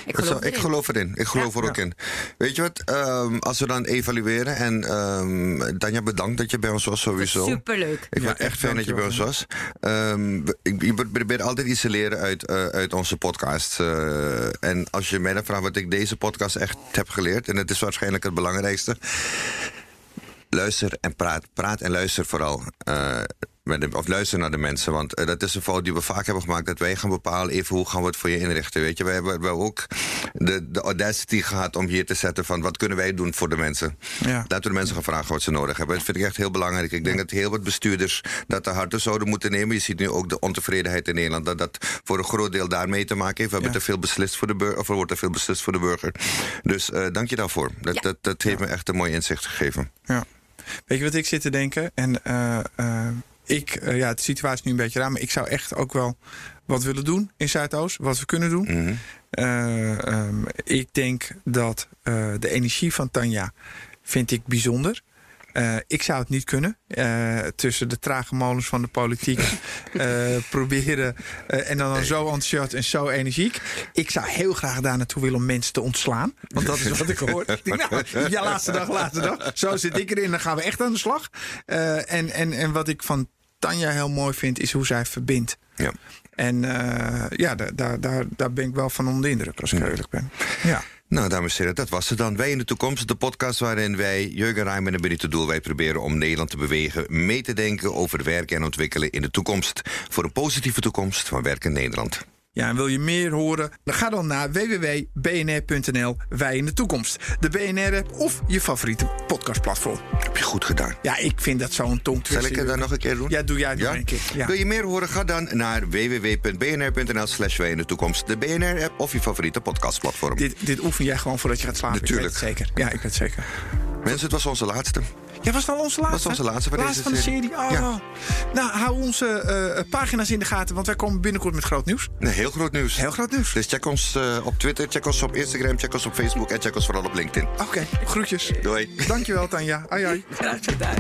[0.06, 0.60] Ik geloof, geloof, ik erin.
[0.60, 1.12] geloof erin.
[1.16, 1.62] Ik geloof Ja.
[1.62, 1.94] er ook in.
[2.38, 2.80] Weet je wat?
[2.86, 4.56] ehm, als we dan evalueren.
[4.56, 7.46] En um, Tanja, bedankt dat je bij ons was sowieso.
[7.48, 8.08] Superleuk.
[8.10, 9.46] Ik Ja, vond het echt fijn dat je bij ons was.
[9.80, 13.80] Ehm, ik, ik probeer altijd iets te leren uit, eh, uit onze podcast.
[13.80, 17.48] Eh, en als je mij dan vraagt wat ik deze podcast echt heb geleerd...
[17.48, 18.98] en het is waarschijnlijk het belangrijkste...
[20.56, 21.46] luister en praat.
[21.54, 22.64] Praat en luister vooral.
[22.78, 23.22] eh,
[23.64, 24.92] met de, of luister naar de mensen.
[24.94, 26.66] Want eh, dat is een fout die we vaak hebben gemaakt.
[26.66, 28.82] Dat wij gaan bepalen even hoe gaan we het voor je inrichten.
[28.82, 29.86] Weet je, wij hebben, we hebben ook
[30.34, 33.58] de, de audacity gehad om hier te zetten van wat kunnen wij doen voor de
[33.58, 33.98] mensen.
[34.26, 34.36] Ja.
[34.38, 35.96] Laten we de mensen gaan vragen wat ze nodig hebben.
[35.96, 36.92] Dat vind ik echt heel belangrijk.
[36.92, 39.76] Ik denk dat heel wat bestuurders dat te harte zouden moeten nemen.
[39.76, 41.46] Je ziet nu ook de ontevredenheid in Nederland.
[41.46, 43.50] Dat dat voor een groot deel daarmee te maken heeft.
[43.50, 43.80] We hebben Ja.
[43.80, 44.78] te veel beslist voor de burger.
[44.80, 46.14] Of er wordt te veel beslist voor de burger.
[46.64, 47.70] Dus eh, dank je daarvoor.
[47.82, 48.02] Dat, Ja.
[48.02, 49.92] dat, dat heeft me echt een mooi inzicht gegeven.
[50.04, 50.24] Ja.
[50.86, 51.92] Weet je wat ik zit te denken?
[51.94, 53.08] En eh, eh,
[53.46, 55.94] ik, eh, ja, de situatie is nu een beetje raar, maar ik zou echt ook
[55.94, 56.18] wel
[56.66, 58.64] wat willen doen in Zuidoost, wat we kunnen doen.
[58.64, 58.94] Mhm.
[59.30, 61.88] Eh, ehm, ik denk dat
[62.40, 63.54] de energie van Tanja
[64.02, 65.02] vind ik bijzonder.
[65.54, 66.78] Eh, ik zou het niet kunnen.
[66.88, 69.40] Eh, tussen de trage molens van de politiek
[69.94, 71.16] eh, proberen.
[71.48, 73.62] en dan, dan zo enthousiast en zo energiek.
[73.94, 76.34] Ik zou heel graag daar naartoe willen om mensen te ontslaan.
[76.48, 77.46] Want dat is wat ik hoor.
[77.64, 79.52] Nou, ja, laatste dag, laatste dag.
[79.54, 80.32] Zo zit ik erin.
[80.32, 81.30] Dan gaan we echt aan de slag.
[81.66, 83.30] En, en, en wat ik van
[83.60, 85.58] Tanja heel mooi vind, is hoe zij verbindt.
[85.76, 85.92] Ja.
[86.36, 86.62] En
[87.30, 90.10] ja, daar, daar, daar, daar ben ik wel van onder de indruk, als ik eerlijk
[90.10, 90.32] ben.
[90.64, 90.84] Ja.
[91.12, 92.36] Nou, dames en heren, dat was het dan.
[92.36, 96.02] Wij in de toekomst, de podcast waarin wij, Jurgen Rijmen en Benny Doel, wij proberen
[96.02, 99.82] om Nederland te bewegen, mee te denken over werken en ontwikkelen in de toekomst.
[100.10, 102.31] Voor een positieve toekomst van werk in Nederland.
[102.54, 103.72] Ja, en wil je meer horen?
[103.84, 107.18] Dan ga dan naar www.bnr.nl Wij in de Toekomst.
[107.40, 110.00] De BNR-app of je favoriete podcastplatform.
[110.18, 110.96] Heb je goed gedaan.
[111.02, 112.42] Ja, ik vind dat zo'n tongtwister.
[112.42, 113.30] Zal ik het dan nog een keer doen?
[113.30, 114.20] Ja, doe jij het nog een keer.
[114.34, 114.46] Ja.
[114.46, 115.10] Wil je meer horen?
[115.10, 118.28] Ga dan naar www.bnr.nl slash wij in de toekomst.
[118.28, 120.36] De BNR-app of je favoriete podcastplatform.
[120.36, 122.00] Dit, dit oefen jij gewoon voordat je gaat slapen.
[122.00, 122.34] Natuurlijk.
[122.34, 122.82] Ik weet het zeker.
[122.84, 123.46] Ja, ik weet het zeker.
[124.04, 125.02] Mensen, het was onze laatste.
[125.42, 126.28] Ja, was dat onze laatste?
[126.30, 127.52] Was onze laatste van laatste deze van de serie.
[127.58, 127.72] Oh.
[127.72, 128.02] Ja.
[128.54, 132.08] Nou, hou onze eh, pagina's in de gaten, want wij komen binnenkort met groot nieuws.
[132.20, 132.98] Nee, heel groot nieuws.
[132.98, 133.54] Heel groot nieuws.
[133.54, 136.62] Dus check ons eh, op Twitter, check ons op Instagram, check ons op Facebook en
[136.62, 137.48] check ons vooral op LinkedIn.
[137.62, 138.52] Oké, groetjes.
[138.62, 138.96] Doei.
[139.08, 139.86] Dankjewel, Tanja.
[139.90, 140.26] Ai, ai.
[140.32, 140.96] Graag gedaan.